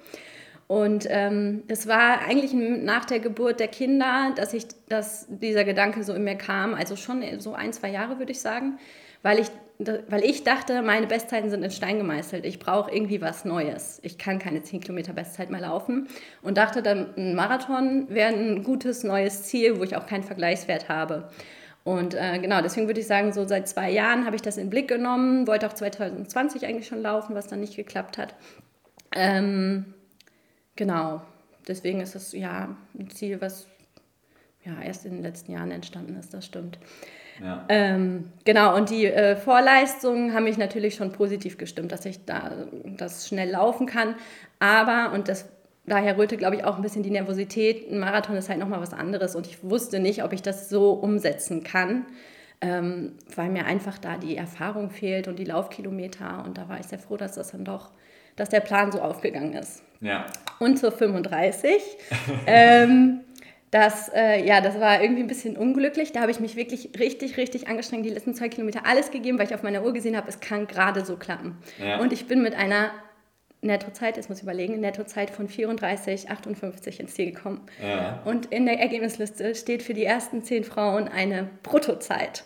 Und 0.68 1.06
ähm, 1.10 1.64
das 1.68 1.86
war 1.86 2.22
eigentlich 2.22 2.54
nach 2.54 3.04
der 3.04 3.20
Geburt 3.20 3.60
der 3.60 3.68
Kinder, 3.68 4.32
dass 4.38 4.54
ich, 4.54 4.68
dass 4.88 5.28
dieser 5.30 5.66
Gedanke 5.66 6.02
so 6.04 6.14
in 6.14 6.24
mir 6.24 6.36
kam, 6.36 6.74
also 6.74 6.96
schon 6.96 7.22
so 7.42 7.54
ein, 7.54 7.74
zwei 7.74 7.90
Jahre 7.90 8.20
würde 8.20 8.32
ich 8.32 8.40
sagen, 8.40 8.80
weil 9.22 9.40
ich, 9.40 9.48
weil 10.08 10.24
ich 10.24 10.46
dachte, 10.46 10.82
meine 10.82 11.08
Bestzeiten 11.08 11.50
sind 11.50 11.62
in 11.64 11.72
Stein 11.72 11.98
gemeißelt. 11.98 12.46
Ich 12.46 12.58
brauche 12.58 12.90
irgendwie 12.90 13.20
was 13.20 13.44
Neues. 13.44 14.00
Ich 14.04 14.18
kann 14.18 14.40
keine 14.40 14.64
10 14.64 14.80
Kilometer 14.80 15.12
Bestzeit 15.12 15.50
mehr 15.50 15.60
laufen 15.60 16.08
und 16.42 16.58
dachte, 16.58 16.82
dann 16.82 17.14
ein 17.18 17.36
Marathon 17.36 18.08
wäre 18.10 18.34
ein 18.34 18.64
gutes 18.64 19.04
neues 19.04 19.44
Ziel, 19.44 19.78
wo 19.78 19.84
ich 19.84 19.98
auch 19.98 20.06
keinen 20.06 20.24
Vergleichswert 20.24 20.88
habe. 20.88 21.30
Und 21.84 22.14
äh, 22.14 22.38
genau, 22.40 22.62
deswegen 22.62 22.88
würde 22.88 23.00
ich 23.00 23.08
sagen, 23.08 23.34
so 23.34 23.48
seit 23.48 23.68
zwei 23.68 23.90
Jahren 23.90 24.26
habe 24.26 24.36
ich 24.36 24.42
das 24.42 24.58
in 24.58 24.66
den 24.66 24.70
Blick 24.70 24.88
genommen, 24.88 25.48
wollte 25.48 25.68
auch 25.68 25.74
2020 25.74 26.66
eigentlich 26.66 26.88
schon 26.88 27.02
laufen, 27.02 27.36
was 27.36 27.48
dann 27.48 27.60
nicht 27.60 27.76
geklappt 27.76 28.18
hat. 28.18 28.36
Ähm, 29.16 29.94
genau, 30.76 31.22
deswegen 31.68 32.00
ist 32.02 32.16
es 32.16 32.34
ja 32.34 32.76
ein 32.98 33.10
Ziel, 33.10 33.42
was 33.42 33.68
ja 34.64 34.80
erst 34.82 35.06
in 35.06 35.14
den 35.14 35.24
letzten 35.24 35.54
Jahren 35.54 35.72
entstanden 35.72 36.16
ist, 36.18 36.34
das 36.34 36.46
stimmt. 36.46 36.78
Ja. 37.42 37.66
Ähm, 37.70 38.32
genau, 38.46 38.76
und 38.76 38.92
die 38.92 39.08
äh, 39.08 39.36
Vorleistungen 39.36 40.36
haben 40.36 40.44
mich 40.44 40.60
natürlich 40.60 40.94
schon 40.96 41.12
positiv 41.12 41.58
gestimmt, 41.58 41.92
dass 41.92 42.06
ich 42.06 42.26
da 42.26 42.52
das 42.98 43.28
schnell 43.28 43.50
laufen 43.50 43.88
kann. 43.88 44.16
Aber, 44.60 45.12
und 45.14 45.28
das 45.28 45.50
daher 45.92 46.18
rührte, 46.18 46.38
glaube 46.38 46.56
ich, 46.56 46.64
auch 46.64 46.78
ein 46.78 46.82
bisschen 46.82 47.04
die 47.04 47.12
Nervosität. 47.12 47.92
Ein 47.92 48.00
Marathon 48.00 48.38
ist 48.38 48.50
halt 48.50 48.60
nochmal 48.60 48.82
was 48.82 48.94
anderes 48.94 49.36
und 49.36 49.46
ich 49.46 49.62
wusste 49.64 50.00
nicht, 50.00 50.24
ob 50.24 50.32
ich 50.32 50.42
das 50.42 50.70
so 50.70 50.94
umsetzen 50.94 51.64
kann, 51.64 52.06
ähm, 52.62 53.14
weil 53.36 53.50
mir 53.50 53.66
einfach 53.66 53.98
da 53.98 54.18
die 54.18 54.38
Erfahrung 54.38 54.90
fehlt 54.90 55.28
und 55.28 55.38
die 55.38 55.44
Laufkilometer. 55.44 56.44
Und 56.46 56.58
da 56.58 56.70
war 56.70 56.80
ich 56.80 56.88
sehr 56.88 57.00
froh, 57.00 57.18
dass 57.18 57.34
das 57.34 57.52
dann 57.52 57.66
doch, 57.66 57.92
dass 58.38 58.50
der 58.50 58.62
Plan 58.62 58.92
so 58.92 59.02
aufgegangen 59.02 59.54
ist. 59.54 59.84
Ja. 60.00 60.26
Und 60.60 60.80
zur 60.80 60.92
35. 60.92 61.82
ähm, 62.48 63.22
das, 63.72 64.10
äh, 64.14 64.46
ja, 64.46 64.62
das 64.62 64.80
war 64.80 65.02
irgendwie 65.02 65.24
ein 65.24 65.28
bisschen 65.28 65.58
unglücklich. 65.58 66.14
Da 66.14 66.22
habe 66.22 66.32
ich 66.32 66.40
mich 66.40 66.56
wirklich 66.56 66.92
richtig, 67.00 67.38
richtig 67.38 67.68
angestrengt, 67.68 68.06
die 68.06 68.10
letzten 68.10 68.34
zwei 68.34 68.48
Kilometer 68.50 68.86
alles 68.86 69.12
gegeben, 69.12 69.40
weil 69.40 69.48
ich 69.48 69.56
auf 69.56 69.64
meiner 69.64 69.84
Uhr 69.84 69.94
gesehen 69.94 70.16
habe, 70.16 70.30
es 70.30 70.40
kann 70.40 70.68
gerade 70.68 71.06
so 71.06 71.18
klappen. 71.18 71.58
Ja. 71.84 72.00
Und 72.00 72.14
ich 72.14 72.28
bin 72.28 72.42
mit 72.42 72.56
einer 72.56 72.92
Nettozeit, 73.62 74.18
jetzt 74.18 74.28
muss 74.30 74.40
ich 74.40 74.44
überlegen, 74.44 74.80
Nettozeit 74.80 75.30
von 75.30 75.48
34,58 75.48 77.00
ins 77.00 77.14
Ziel 77.14 77.32
gekommen. 77.32 77.62
Ja. 77.82 78.20
Und 78.26 78.48
in 78.48 78.66
der 78.66 78.80
Ergebnisliste 78.80 79.54
steht 79.56 79.84
für 79.84 79.94
die 79.94 80.06
ersten 80.06 80.44
zehn 80.44 80.64
Frauen 80.64 81.08
eine 81.08 81.48
Bruttozeit 81.64 82.44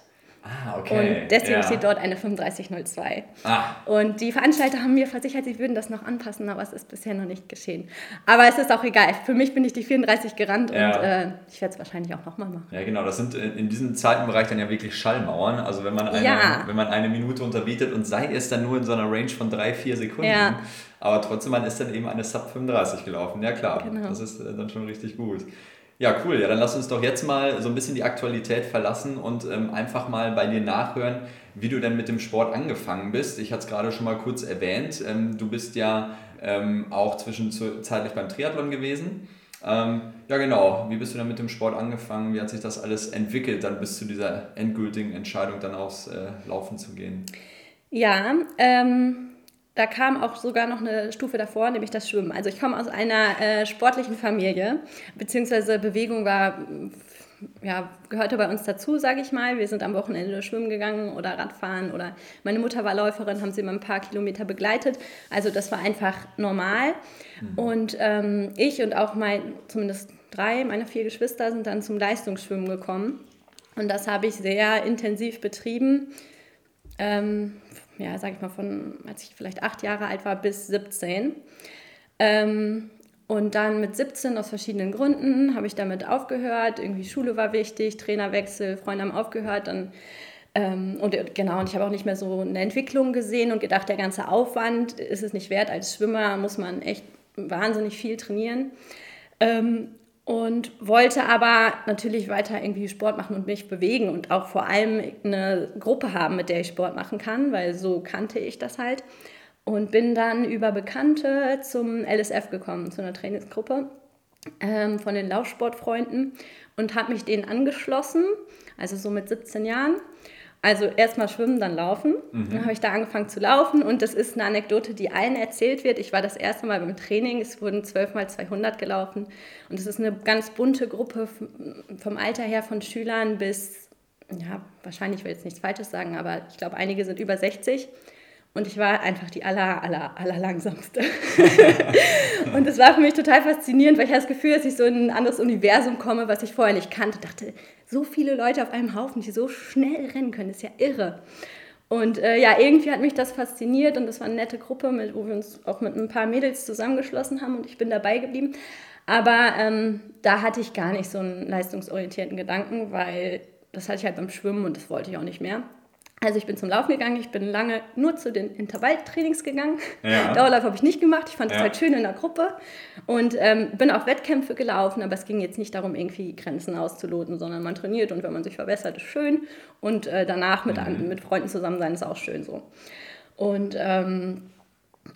Ah, 0.47 0.77
okay. 0.77 0.99
Und 1.23 1.31
deswegen 1.31 1.53
ja. 1.53 1.63
steht 1.63 1.83
dort 1.83 1.97
eine 1.97 2.13
3502. 2.17 3.23
Ah, 3.45 3.63
Und 3.87 4.21
die 4.21 4.31
Veranstalter 4.31 4.77
haben 4.77 4.93
mir 4.93 5.07
versichert, 5.07 5.43
sie 5.45 5.57
würden 5.57 5.73
das 5.73 5.89
noch 5.89 6.03
anpassen, 6.05 6.49
aber 6.49 6.61
es 6.61 6.71
ist 6.71 6.87
bisher 6.87 7.15
noch 7.15 7.25
nicht 7.25 7.49
geschehen. 7.49 7.89
Aber 8.27 8.47
es 8.47 8.59
ist 8.59 8.71
auch 8.71 8.83
egal. 8.83 9.15
Für 9.25 9.33
mich 9.33 9.55
bin 9.55 9.65
ich 9.65 9.73
die 9.73 9.81
34 9.83 10.35
gerannt 10.35 10.69
Ja. 10.69 10.97
und 10.99 11.03
äh, 11.03 11.31
ich 11.51 11.59
werde 11.61 11.73
es 11.73 11.79
wahrscheinlich 11.79 12.13
auch 12.13 12.23
nochmal 12.27 12.49
machen. 12.49 12.67
ja 12.69 12.83
genau, 12.83 13.03
das 13.03 13.17
sind 13.17 13.33
in 13.33 13.57
in 13.57 13.69
diesem 13.69 13.95
Zeitenbereich 13.95 14.47
dann 14.47 14.59
ja 14.59 14.69
wirklich 14.69 14.95
Schallmauern. 14.95 15.57
Also 15.61 15.83
wenn 15.83 15.95
man 15.95 16.09
eine, 16.09 16.23
Ja. 16.23 16.61
wenn 16.67 16.75
man 16.75 16.89
eine 16.89 17.09
Minute 17.09 17.43
unterbietet 17.43 17.91
und 17.91 18.05
sei 18.05 18.27
es 18.31 18.47
dann 18.47 18.61
nur 18.61 18.77
in 18.77 18.83
so 18.83 18.93
einer 18.93 19.11
Range 19.11 19.29
von 19.29 19.49
drei, 19.49 19.73
vier 19.73 19.97
Sekunden, 19.97 20.29
Ja. 20.29 20.59
Aber 21.05 21.21
trotzdem, 21.21 21.51
man 21.51 21.63
ist 21.65 21.79
dann 21.79 21.93
eben 21.93 22.07
eine 22.07 22.23
Sub 22.23 22.49
35 22.51 23.05
gelaufen. 23.05 23.41
Ja 23.43 23.51
klar, 23.53 23.83
Genau. 23.83 24.07
das 24.09 24.19
ist 24.19 24.39
äh, 24.41 24.53
dann 24.55 24.69
schon 24.69 24.85
richtig 24.85 25.15
gut. 25.17 25.45
Ja, 25.97 26.13
cool. 26.25 26.41
Ja, 26.41 26.49
dann 26.49 26.59
lass 26.59 26.75
uns 26.75 26.89
doch 26.89 27.01
jetzt 27.01 27.25
mal 27.25 27.61
so 27.61 27.69
ein 27.69 27.75
bisschen 27.75 27.95
die 27.95 28.03
Aktualität 28.03 28.65
verlassen 28.65 29.15
und 29.17 29.45
ähm, 29.45 29.69
einfach 29.73 30.09
mal 30.09 30.31
bei 30.33 30.45
dir 30.47 30.59
nachhören, 30.59 31.19
wie 31.53 31.69
du 31.69 31.79
denn 31.79 31.95
mit 31.95 32.09
dem 32.09 32.19
Sport 32.19 32.53
angefangen 32.53 33.13
bist. 33.13 33.39
Ich 33.39 33.53
hatte 33.53 33.63
es 33.63 33.67
gerade 33.69 33.93
schon 33.93 34.03
mal 34.03 34.17
kurz 34.17 34.43
erwähnt. 34.43 35.01
Ähm, 35.07 35.37
du 35.37 35.47
bist 35.47 35.75
ja 35.75 36.09
ähm, 36.41 36.87
auch 36.91 37.15
zwischenzeitlich 37.15 38.11
beim 38.11 38.27
Triathlon 38.27 38.71
gewesen. 38.71 39.29
Ähm, 39.63 40.01
ja, 40.27 40.37
genau. 40.37 40.85
Wie 40.89 40.97
bist 40.97 41.13
du 41.13 41.17
dann 41.17 41.29
mit 41.29 41.39
dem 41.39 41.47
Sport 41.47 41.77
angefangen? 41.77 42.33
Wie 42.33 42.41
hat 42.41 42.49
sich 42.49 42.59
das 42.59 42.83
alles 42.83 43.07
entwickelt, 43.07 43.63
dann 43.63 43.79
bis 43.79 43.97
zu 43.97 44.03
dieser 44.05 44.49
endgültigen 44.55 45.13
Entscheidung, 45.13 45.61
dann 45.61 45.73
aufs 45.75 46.07
äh, 46.07 46.27
Laufen 46.45 46.77
zu 46.77 46.91
gehen? 46.93 47.25
Ja, 47.89 48.33
ähm, 48.57 49.29
da 49.75 49.85
kam 49.87 50.23
auch 50.23 50.37
sogar 50.37 50.67
noch 50.67 50.79
eine 50.79 51.11
Stufe 51.11 51.37
davor, 51.37 51.69
nämlich 51.69 51.91
das 51.91 52.09
Schwimmen. 52.09 52.31
Also 52.31 52.49
ich 52.49 52.59
komme 52.59 52.79
aus 52.79 52.87
einer 52.87 53.39
äh, 53.41 53.65
sportlichen 53.65 54.15
Familie, 54.15 54.79
beziehungsweise 55.15 55.79
Bewegung 55.79 56.23
war, 56.23 56.59
ja, 57.61 57.89
gehörte 58.07 58.37
bei 58.37 58.49
uns 58.49 58.63
dazu, 58.63 58.97
sage 58.97 59.19
ich 59.19 59.33
mal. 59.33 59.57
Wir 59.57 59.67
sind 59.67 59.83
am 59.83 59.93
Wochenende 59.93 60.41
schwimmen 60.41 60.69
gegangen 60.69 61.15
oder 61.15 61.37
Radfahren 61.37 61.91
oder 61.91 62.15
meine 62.45 62.59
Mutter 62.59 62.85
war 62.85 62.95
Läuferin, 62.95 63.41
haben 63.41 63.51
sie 63.51 63.61
immer 63.61 63.73
ein 63.73 63.81
paar 63.81 63.99
Kilometer 63.99 64.45
begleitet. 64.45 64.97
Also 65.29 65.49
das 65.49 65.71
war 65.73 65.79
einfach 65.79 66.15
normal. 66.37 66.93
Und 67.57 67.97
ähm, 67.99 68.53
ich 68.55 68.81
und 68.81 68.95
auch 68.95 69.13
mein, 69.13 69.53
zumindest 69.67 70.09
drei 70.31 70.63
meiner 70.63 70.85
vier 70.85 71.03
Geschwister 71.03 71.51
sind 71.51 71.67
dann 71.67 71.81
zum 71.81 71.99
Leistungsschwimmen 71.99 72.69
gekommen. 72.69 73.25
Und 73.75 73.89
das 73.89 74.07
habe 74.07 74.27
ich 74.27 74.35
sehr 74.35 74.85
intensiv 74.85 75.41
betrieben 75.41 76.13
ähm, 76.97 77.57
ja, 77.97 78.17
sag 78.17 78.33
ich 78.33 78.41
mal, 78.41 78.49
von 78.49 78.95
als 79.07 79.23
ich 79.23 79.35
vielleicht 79.35 79.63
acht 79.63 79.83
Jahre 79.83 80.07
alt 80.07 80.25
war 80.25 80.35
bis 80.35 80.67
17. 80.67 81.35
Ähm, 82.19 82.89
und 83.27 83.55
dann 83.55 83.81
mit 83.81 83.95
17 83.95 84.37
aus 84.37 84.49
verschiedenen 84.49 84.91
Gründen 84.91 85.55
habe 85.55 85.65
ich 85.65 85.75
damit 85.75 86.07
aufgehört. 86.07 86.79
Irgendwie 86.79 87.03
Schule 87.03 87.35
war 87.35 87.53
wichtig, 87.53 87.97
Trainerwechsel, 87.97 88.77
Freunde 88.77 89.03
haben 89.03 89.11
aufgehört. 89.11 89.67
Dann, 89.67 89.91
ähm, 90.53 90.97
und 91.01 91.15
genau, 91.33 91.59
und 91.59 91.69
ich 91.69 91.75
habe 91.75 91.85
auch 91.85 91.89
nicht 91.89 92.05
mehr 92.05 92.15
so 92.15 92.41
eine 92.41 92.59
Entwicklung 92.59 93.13
gesehen 93.13 93.51
und 93.51 93.59
gedacht, 93.59 93.89
der 93.89 93.97
ganze 93.97 94.27
Aufwand 94.27 94.99
ist 94.99 95.23
es 95.23 95.33
nicht 95.33 95.49
wert. 95.49 95.71
Als 95.71 95.95
Schwimmer 95.95 96.37
muss 96.37 96.59
man 96.59 96.83
echt 96.83 97.03
wahnsinnig 97.35 97.97
viel 97.97 98.15
trainieren. 98.17 98.71
Ähm, 99.39 99.95
und 100.25 100.71
wollte 100.79 101.23
aber 101.25 101.73
natürlich 101.85 102.29
weiter 102.29 102.61
irgendwie 102.61 102.89
Sport 102.89 103.15
machen 103.15 103.35
und 103.35 103.45
mich 103.45 103.67
bewegen 103.67 104.09
und 104.09 104.31
auch 104.31 104.47
vor 104.47 104.67
allem 104.67 105.13
eine 105.23 105.71
Gruppe 105.79 106.13
haben, 106.13 106.35
mit 106.35 106.49
der 106.49 106.61
ich 106.61 106.67
Sport 106.67 106.95
machen 106.95 107.19
kann, 107.19 107.51
weil 107.51 107.75
so 107.75 108.01
kannte 108.01 108.39
ich 108.39 108.57
das 108.57 108.79
halt. 108.79 109.03
Und 109.63 109.91
bin 109.91 110.13
dann 110.13 110.45
über 110.45 110.71
Bekannte 110.71 111.59
zum 111.61 112.03
LSF 112.03 112.49
gekommen, 112.51 112.91
zu 112.91 113.01
einer 113.01 113.13
Trainingsgruppe 113.13 113.89
ähm, 114.59 114.99
von 114.99 115.15
den 115.15 115.27
Laufsportfreunden 115.27 116.33
und 116.77 116.95
habe 116.95 117.13
mich 117.13 117.23
denen 117.23 117.45
angeschlossen, 117.45 118.25
also 118.77 118.95
so 118.95 119.09
mit 119.09 119.29
17 119.29 119.65
Jahren. 119.65 119.95
Also 120.65 120.85
erstmal 120.85 121.29
schwimmen, 121.29 121.59
dann 121.59 121.75
laufen. 121.75 122.15
Dann 122.49 122.61
habe 122.63 122.73
ich 122.73 122.79
da 122.79 122.91
angefangen 122.91 123.29
zu 123.29 123.39
laufen 123.39 123.83
und 123.83 124.01
das 124.01 124.15
ist 124.15 124.33
eine 124.33 124.45
Anekdote, 124.45 124.95
die 124.95 125.11
allen 125.11 125.35
erzählt 125.35 125.83
wird. 125.83 125.99
Ich 125.99 126.11
war 126.11 126.23
das 126.23 126.35
erste 126.35 126.65
Mal 126.65 126.79
beim 126.79 126.97
Training, 126.97 127.39
es 127.39 127.61
wurden 127.61 127.83
12 127.83 128.15
mal 128.15 128.27
200 128.27 128.79
gelaufen 128.79 129.27
und 129.69 129.79
es 129.79 129.85
ist 129.85 129.99
eine 129.99 130.11
ganz 130.11 130.49
bunte 130.49 130.87
Gruppe 130.87 131.27
vom 131.99 132.17
Alter 132.17 132.41
her 132.41 132.63
von 132.63 132.81
Schülern 132.81 133.37
bis, 133.37 133.89
ja, 134.31 134.59
wahrscheinlich 134.81 135.23
will 135.23 135.33
ich 135.33 135.37
jetzt 135.37 135.45
nichts 135.45 135.59
Falsches 135.59 135.91
sagen, 135.91 136.17
aber 136.17 136.41
ich 136.49 136.57
glaube, 136.57 136.77
einige 136.77 137.05
sind 137.05 137.19
über 137.19 137.37
60. 137.37 137.87
Und 138.55 138.67
ich 138.67 138.77
war 138.77 139.01
einfach 139.01 139.29
die 139.29 139.43
aller, 139.43 139.83
aller, 139.83 140.17
aller 140.17 140.39
langsamste. 140.39 141.01
und 142.55 142.65
es 142.65 142.77
war 142.77 142.93
für 142.95 143.01
mich 143.01 143.13
total 143.13 143.41
faszinierend, 143.41 143.97
weil 143.97 144.05
ich 144.05 144.11
das 144.11 144.27
Gefühl, 144.27 144.55
dass 144.55 144.63
ich 144.63 144.77
so 144.77 144.85
in 144.85 144.95
ein 144.95 145.11
anderes 145.11 145.41
Universum 145.41 145.99
komme, 145.99 146.29
was 146.29 146.41
ich 146.41 146.53
vorher 146.53 146.73
nicht 146.73 146.89
kannte. 146.89 147.19
dachte, 147.19 147.53
so 147.85 148.05
viele 148.05 148.35
Leute 148.35 148.63
auf 148.63 148.71
einem 148.71 148.95
Haufen, 148.95 149.21
die 149.21 149.31
so 149.31 149.49
schnell 149.49 150.09
rennen 150.13 150.31
können, 150.31 150.51
ist 150.51 150.63
ja 150.63 150.69
irre. 150.77 151.19
Und 151.89 152.17
äh, 152.17 152.37
ja, 152.37 152.57
irgendwie 152.57 152.91
hat 152.91 153.01
mich 153.01 153.13
das 153.13 153.33
fasziniert 153.33 153.97
und 153.97 154.07
das 154.07 154.21
war 154.21 154.27
eine 154.27 154.35
nette 154.35 154.57
Gruppe, 154.57 154.93
mit, 154.93 155.13
wo 155.13 155.27
wir 155.27 155.35
uns 155.35 155.59
auch 155.65 155.81
mit 155.81 155.95
ein 155.97 156.07
paar 156.07 156.25
Mädels 156.25 156.65
zusammengeschlossen 156.65 157.41
haben 157.41 157.57
und 157.57 157.65
ich 157.65 157.77
bin 157.77 157.89
dabei 157.89 158.19
geblieben. 158.19 158.53
Aber 159.05 159.53
ähm, 159.59 159.99
da 160.21 160.41
hatte 160.41 160.61
ich 160.61 160.71
gar 160.71 160.93
nicht 160.93 161.09
so 161.09 161.19
einen 161.19 161.47
leistungsorientierten 161.47 162.37
Gedanken, 162.37 162.93
weil 162.93 163.41
das 163.73 163.89
hatte 163.89 163.99
ich 163.99 164.05
halt 164.05 164.15
beim 164.15 164.29
Schwimmen 164.29 164.63
und 164.63 164.77
das 164.77 164.89
wollte 164.89 165.11
ich 165.11 165.17
auch 165.17 165.23
nicht 165.23 165.41
mehr. 165.41 165.63
Also 166.23 166.37
ich 166.37 166.45
bin 166.45 166.57
zum 166.57 166.69
Laufen 166.69 166.91
gegangen, 166.91 167.17
ich 167.17 167.29
bin 167.29 167.43
lange 167.51 167.81
nur 167.95 168.15
zu 168.15 168.31
den 168.31 168.55
Intervalltrainings 168.55 169.43
gegangen. 169.43 169.79
Ja. 170.01 170.33
Dauerlauf 170.33 170.63
habe 170.63 170.75
ich 170.75 170.81
nicht 170.81 170.99
gemacht, 170.99 171.25
ich 171.27 171.35
fand 171.35 171.51
es 171.51 171.57
Ja. 171.57 171.63
halt 171.63 171.75
schön 171.75 171.93
in 171.93 172.03
der 172.03 172.13
Gruppe 172.13 172.55
und 173.05 173.35
ähm, 173.37 173.71
bin 173.77 173.91
auch 173.91 174.07
Wettkämpfe 174.07 174.55
gelaufen, 174.55 175.03
aber 175.03 175.13
es 175.13 175.25
ging 175.25 175.39
jetzt 175.41 175.59
nicht 175.59 175.75
darum, 175.75 175.93
irgendwie 175.93 176.35
Grenzen 176.35 176.77
auszuloten, 176.77 177.37
sondern 177.37 177.61
man 177.61 177.75
trainiert 177.75 178.11
und 178.11 178.23
wenn 178.23 178.33
man 178.33 178.43
sich 178.43 178.55
verbessert, 178.55 178.97
ist 178.97 179.03
schön 179.03 179.41
und 179.81 180.07
äh, 180.07 180.25
danach 180.25 180.65
mit, 180.65 180.79
an, 180.79 181.07
mit 181.07 181.21
Freunden 181.21 181.49
zusammen 181.49 181.79
sein 181.79 181.93
ist 181.93 182.03
auch 182.03 182.17
schön 182.17 182.43
so. 182.43 182.63
Und 183.35 183.75
ähm, 183.77 184.49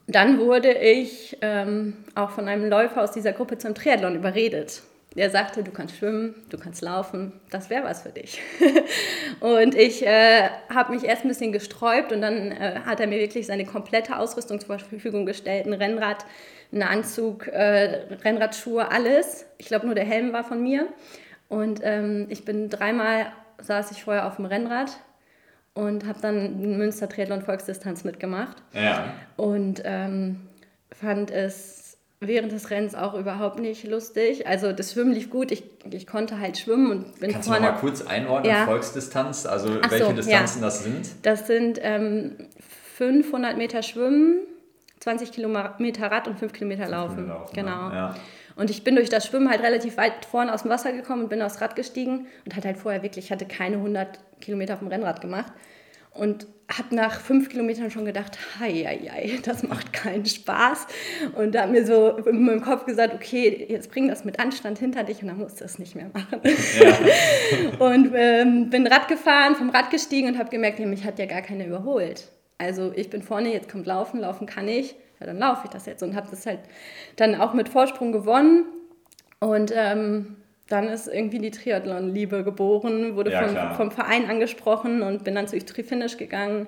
dann 0.05 0.37
wurde 0.37 0.73
ich 0.73 1.37
ähm, 1.41 1.93
auch 2.13 2.29
von 2.31 2.47
einem 2.47 2.69
Läufer 2.69 3.01
aus 3.01 3.11
dieser 3.11 3.31
Gruppe 3.31 3.57
zum 3.57 3.73
Triathlon 3.73 4.15
überredet. 4.15 4.83
Der 5.15 5.31
sagte, 5.31 5.63
du 5.63 5.71
kannst 5.71 5.97
schwimmen, 5.97 6.35
du 6.49 6.57
kannst 6.59 6.81
laufen, 6.83 7.33
das 7.49 7.69
wäre 7.71 7.83
was 7.83 8.03
für 8.03 8.09
dich. 8.09 8.39
und 9.39 9.73
ich 9.73 10.05
äh, 10.05 10.49
habe 10.73 10.93
mich 10.93 11.03
erst 11.03 11.25
ein 11.25 11.29
bisschen 11.29 11.51
gesträubt 11.51 12.11
und 12.11 12.21
dann 12.21 12.51
äh, 12.51 12.81
hat 12.85 12.99
er 12.99 13.07
mir 13.07 13.17
wirklich 13.19 13.47
seine 13.47 13.65
komplette 13.65 14.17
Ausrüstung 14.17 14.59
zur 14.59 14.77
Verfügung 14.77 15.25
gestellt. 15.25 15.65
Ein 15.65 15.73
Rennrad, 15.73 16.25
einen 16.71 16.83
Anzug, 16.83 17.47
äh, 17.47 18.05
Rennradschuhe, 18.23 18.91
alles. 18.91 19.47
Ich 19.57 19.65
glaube, 19.65 19.87
nur 19.87 19.95
der 19.95 20.05
Helm 20.05 20.31
war 20.31 20.43
von 20.43 20.61
mir. 20.61 20.87
Und 21.47 21.81
ähm, 21.83 22.27
ich 22.29 22.45
bin 22.45 22.69
dreimal, 22.69 23.31
saß 23.59 23.89
ich 23.91 24.03
vorher 24.03 24.27
auf 24.27 24.35
dem 24.35 24.45
Rennrad 24.45 24.91
und 25.73 26.05
habe 26.05 26.19
dann 26.21 26.35
einen 26.37 26.77
Münster 26.77 27.09
Triathlon 27.09 27.41
Volksdistanz 27.41 28.03
mitgemacht 28.03 28.57
Ja. 28.73 29.11
und 29.37 29.81
ähm, 29.85 30.41
fand 30.91 31.31
es 31.31 31.88
während 32.21 32.51
des 32.51 32.69
Rennens 32.69 32.95
auch 32.95 33.13
überhaupt 33.13 33.59
nicht 33.59 33.85
lustig. 33.87 34.45
Also 34.45 34.73
das 34.73 34.91
Schwimmen 34.93 35.13
lief 35.13 35.29
gut, 35.29 35.51
ich, 35.51 35.63
ich 35.89 36.05
konnte 36.05 36.39
halt 36.39 36.57
schwimmen 36.57 36.91
und 36.91 37.19
bin 37.19 37.31
Kannst 37.31 37.47
du 37.47 37.51
noch 37.53 37.59
vorne. 37.59 37.73
mal 37.73 37.79
kurz 37.79 38.01
einordnen, 38.05 38.51
Ja. 38.53 38.65
Volksdistanz, 38.65 39.45
also 39.45 39.69
Ach 39.81 39.85
so, 39.85 39.91
welche 39.91 40.05
ja. 40.05 40.13
Distanzen 40.13 40.61
das 40.61 40.83
sind? 40.83 41.09
Das 41.23 41.47
sind 41.47 41.79
ähm, 41.81 42.35
500 42.95 43.57
Meter 43.57 43.83
Schwimmen, 43.83 44.39
20 44.99 45.31
Kilometer 45.31 46.11
Rad 46.11 46.27
und 46.27 46.37
5 46.37 46.51
Kilometer 46.51 46.89
Laufen. 46.89 47.29
Laufen, 47.29 47.55
genau. 47.55 47.89
Ja. 47.91 48.15
Und 48.57 48.69
ich 48.69 48.83
bin 48.83 48.95
durch 48.97 49.09
das 49.09 49.25
Schwimmen 49.25 49.49
halt 49.49 49.61
relativ 49.61 49.95
weit 49.95 50.25
vorne 50.25 50.53
aus 50.53 50.63
dem 50.63 50.71
Wasser 50.71 50.91
gekommen 50.91 51.23
und 51.23 51.29
bin 51.29 51.41
aufs 51.41 51.61
Rad 51.61 51.77
gestiegen 51.77 52.27
und 52.43 52.57
hatte 52.57 52.67
halt 52.67 52.77
vorher 52.77 53.01
wirklich, 53.01 53.25
ich 53.25 53.31
hatte 53.31 53.45
keine 53.45 53.77
100 53.77 54.19
Kilometer 54.41 54.73
auf 54.73 54.79
dem 54.79 54.89
Rennrad 54.89 55.21
gemacht. 55.21 55.53
Und 56.11 56.47
habe 56.69 56.95
nach 56.95 57.19
fünf 57.19 57.49
Kilometern 57.49 57.89
schon 57.89 58.05
gedacht, 58.05 58.37
hei, 58.59 58.83
hei, 58.85 59.09
hei, 59.11 59.39
das 59.43 59.63
macht 59.63 59.91
keinen 59.91 60.25
Spaß. 60.25 60.87
Und 61.35 61.55
da 61.55 61.63
habe 61.63 61.71
mir 61.71 61.85
so 61.85 62.17
in 62.17 62.43
meinem 62.43 62.61
Kopf 62.61 62.85
gesagt, 62.85 63.13
okay, 63.13 63.65
jetzt 63.69 63.91
bring 63.91 64.07
das 64.07 64.23
mit 64.23 64.39
Anstand 64.39 64.77
hinter 64.77 65.03
dich 65.03 65.21
und 65.21 65.29
dann 65.29 65.37
musst 65.37 65.61
du 65.61 65.65
es 65.65 65.79
nicht 65.79 65.95
mehr 65.95 66.11
machen. 66.13 66.41
und 67.79 68.11
ähm, 68.13 68.69
bin 68.69 68.85
Rad 68.85 69.07
gefahren, 69.07 69.55
vom 69.55 69.69
Rad 69.69 69.89
gestiegen 69.89 70.27
und 70.27 70.37
habe 70.37 70.49
gemerkt, 70.49 70.79
nee, 70.79 70.85
mich 70.85 71.05
hat 71.05 71.17
ja 71.17 71.25
gar 71.25 71.41
keiner 71.41 71.65
überholt. 71.65 72.27
Also 72.59 72.91
ich 72.95 73.09
bin 73.09 73.23
vorne, 73.23 73.51
jetzt 73.51 73.71
kommt 73.71 73.87
Laufen, 73.87 74.19
laufen 74.19 74.45
kann 74.45 74.67
ich, 74.67 74.95
ja, 75.19 75.25
dann 75.25 75.39
laufe 75.39 75.61
ich 75.65 75.69
das 75.71 75.85
jetzt 75.85 76.03
und 76.03 76.15
habe 76.15 76.27
das 76.29 76.45
halt 76.45 76.59
dann 77.15 77.35
auch 77.35 77.53
mit 77.53 77.69
Vorsprung 77.69 78.11
gewonnen. 78.11 78.65
Und 79.39 79.73
ähm, 79.75 80.35
dann 80.69 80.87
ist 80.87 81.07
irgendwie 81.07 81.39
die 81.39 81.51
Triathlon-Liebe 81.51 82.43
geboren, 82.43 83.15
wurde 83.15 83.31
Ja, 83.31 83.47
vom, 83.47 83.75
vom 83.75 83.91
Verein 83.91 84.29
angesprochen 84.29 85.01
und 85.01 85.23
bin 85.23 85.35
dann 85.35 85.47
zu 85.47 85.57
Trifinish 85.59 86.17
gegangen. 86.17 86.67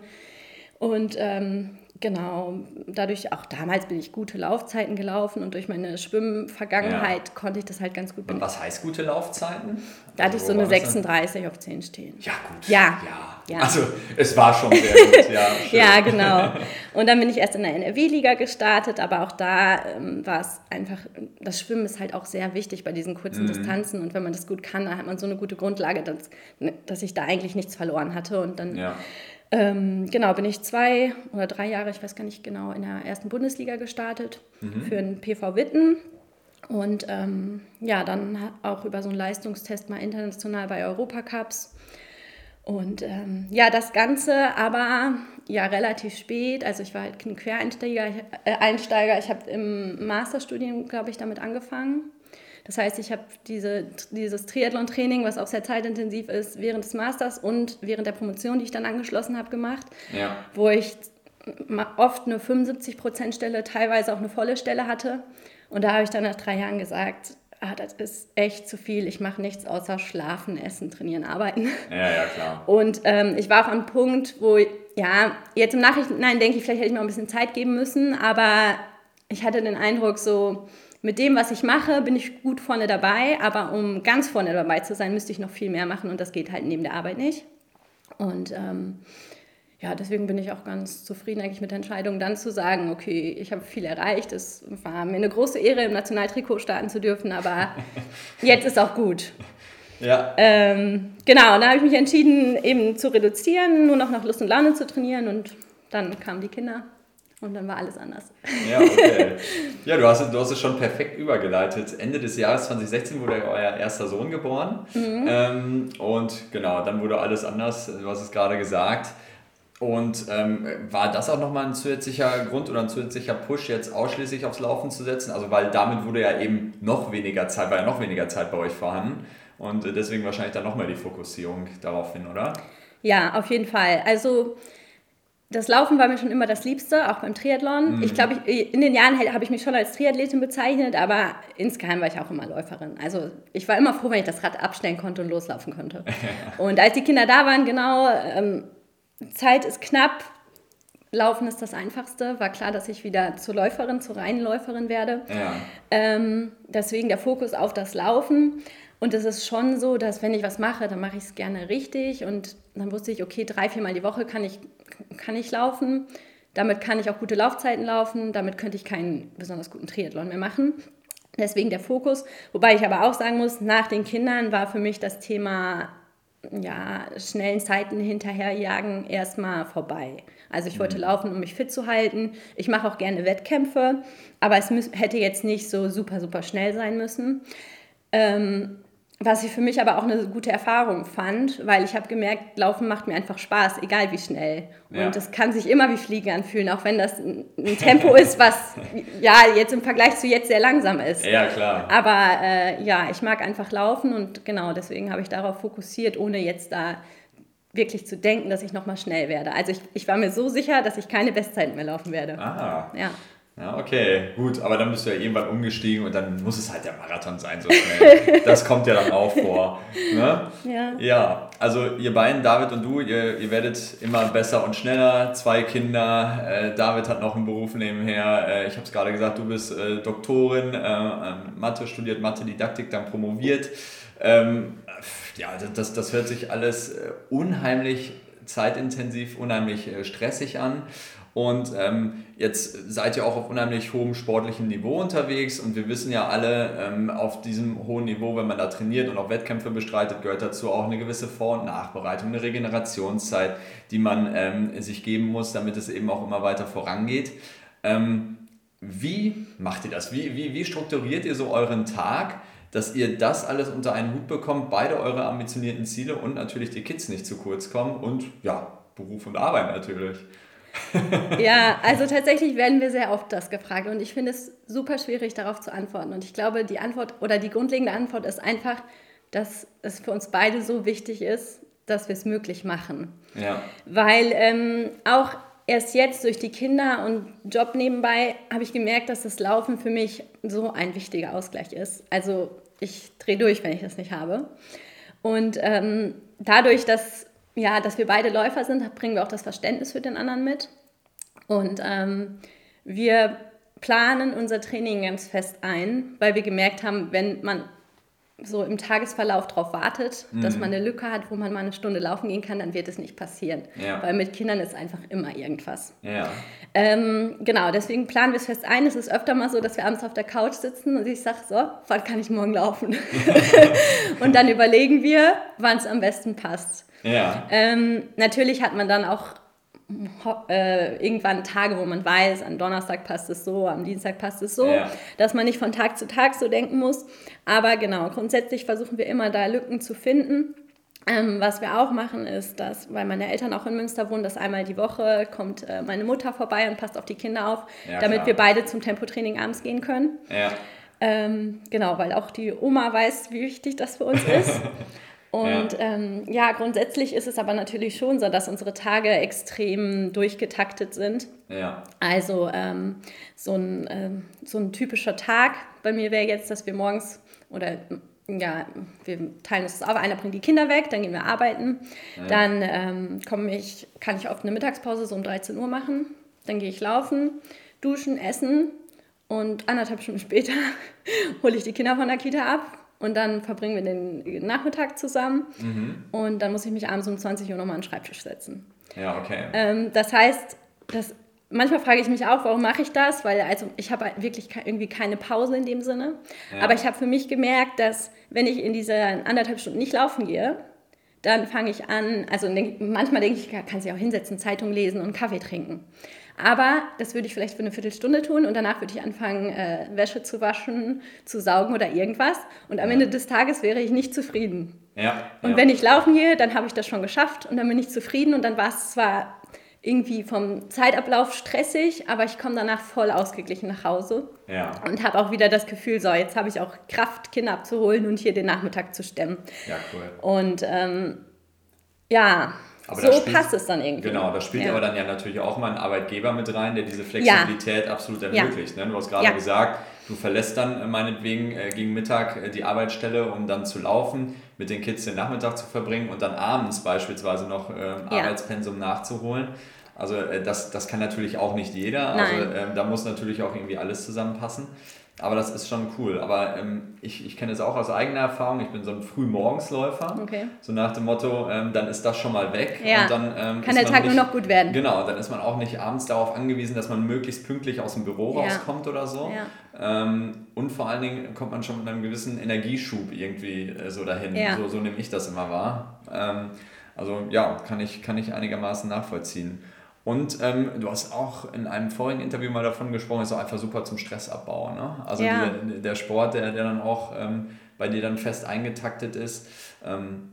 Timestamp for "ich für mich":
189.44-189.80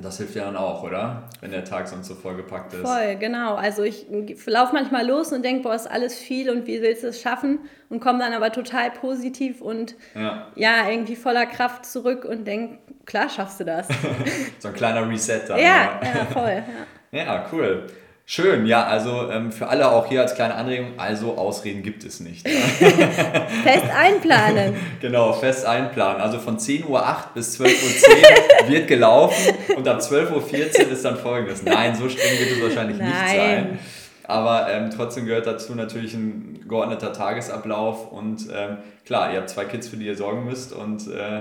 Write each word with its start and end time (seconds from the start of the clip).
das 0.00 0.18
hilft 0.18 0.36
ja 0.36 0.44
dann 0.44 0.56
auch, 0.56 0.84
oder? 0.84 1.24
Wenn 1.40 1.50
der 1.50 1.64
Tag 1.64 1.88
sonst 1.88 2.06
so 2.06 2.14
vollgepackt 2.14 2.72
ist. 2.72 2.82
Voll, 2.82 3.16
genau. 3.16 3.56
Also 3.56 3.82
ich 3.82 4.06
laufe 4.46 4.72
manchmal 4.72 5.04
los 5.04 5.32
und 5.32 5.44
denke, 5.44 5.64
boah, 5.64 5.74
ist 5.74 5.90
alles 5.90 6.16
viel 6.16 6.50
und 6.50 6.68
wie 6.68 6.80
willst 6.80 7.02
du 7.02 7.08
es 7.08 7.20
schaffen? 7.20 7.60
Und 7.88 7.98
komme 7.98 8.20
dann 8.20 8.32
aber 8.32 8.52
total 8.52 8.92
positiv 8.92 9.60
und 9.60 9.96
ja, 10.14 10.46
ja 10.54 10.88
irgendwie 10.88 11.16
voller 11.16 11.46
Kraft 11.46 11.84
zurück 11.84 12.24
und 12.24 12.44
denke, 12.44 12.78
klar 13.06 13.28
schaffst 13.28 13.58
du 13.58 13.64
das. 13.64 13.88
so 14.60 14.68
ein 14.68 14.74
kleiner 14.74 15.08
Reset 15.08 15.40
dann. 15.48 15.58
Ja, 15.58 16.00
ja, 16.00 16.18
ja 16.18 16.24
voll. 16.26 16.62
Ja. 17.10 17.18
ja, 17.24 17.46
cool. 17.52 17.86
Schön, 18.30 18.66
ja, 18.66 18.84
also 18.84 19.30
ähm, 19.30 19.50
für 19.52 19.68
alle 19.68 19.90
auch 19.90 20.06
hier 20.06 20.20
als 20.20 20.34
kleine 20.34 20.54
Anregung, 20.54 20.98
also 20.98 21.38
Ausreden 21.38 21.82
gibt 21.82 22.04
es 22.04 22.20
nicht. 22.20 22.46
fest 23.64 23.86
einplanen. 23.96 24.74
genau, 25.00 25.32
fest 25.32 25.64
einplanen. 25.64 26.20
Also 26.20 26.38
von 26.38 26.58
10.08 26.58 26.88
Uhr 26.88 27.16
bis 27.32 27.58
12.10 27.58 27.64
Uhr 27.64 28.68
wird 28.68 28.86
gelaufen 28.86 29.54
und 29.74 29.88
ab 29.88 30.00
12.14 30.00 30.34
Uhr 30.84 30.92
ist 30.92 31.06
dann 31.06 31.16
folgendes. 31.16 31.62
Nein, 31.62 31.94
so 31.94 32.06
streng 32.10 32.38
wird 32.38 32.50
es 32.52 32.62
wahrscheinlich 32.62 32.98
Nein. 32.98 33.08
nicht 33.08 33.34
sein. 33.34 33.78
Aber 34.24 34.70
ähm, 34.70 34.90
trotzdem 34.94 35.24
gehört 35.24 35.46
dazu 35.46 35.74
natürlich 35.74 36.12
ein 36.12 36.66
geordneter 36.68 37.14
Tagesablauf 37.14 38.12
und 38.12 38.46
ähm, 38.54 38.76
klar, 39.06 39.32
ihr 39.32 39.38
habt 39.38 39.48
zwei 39.48 39.64
Kids, 39.64 39.88
für 39.88 39.96
die 39.96 40.04
ihr 40.04 40.16
sorgen 40.18 40.44
müsst 40.44 40.74
und 40.74 41.08
äh, 41.08 41.40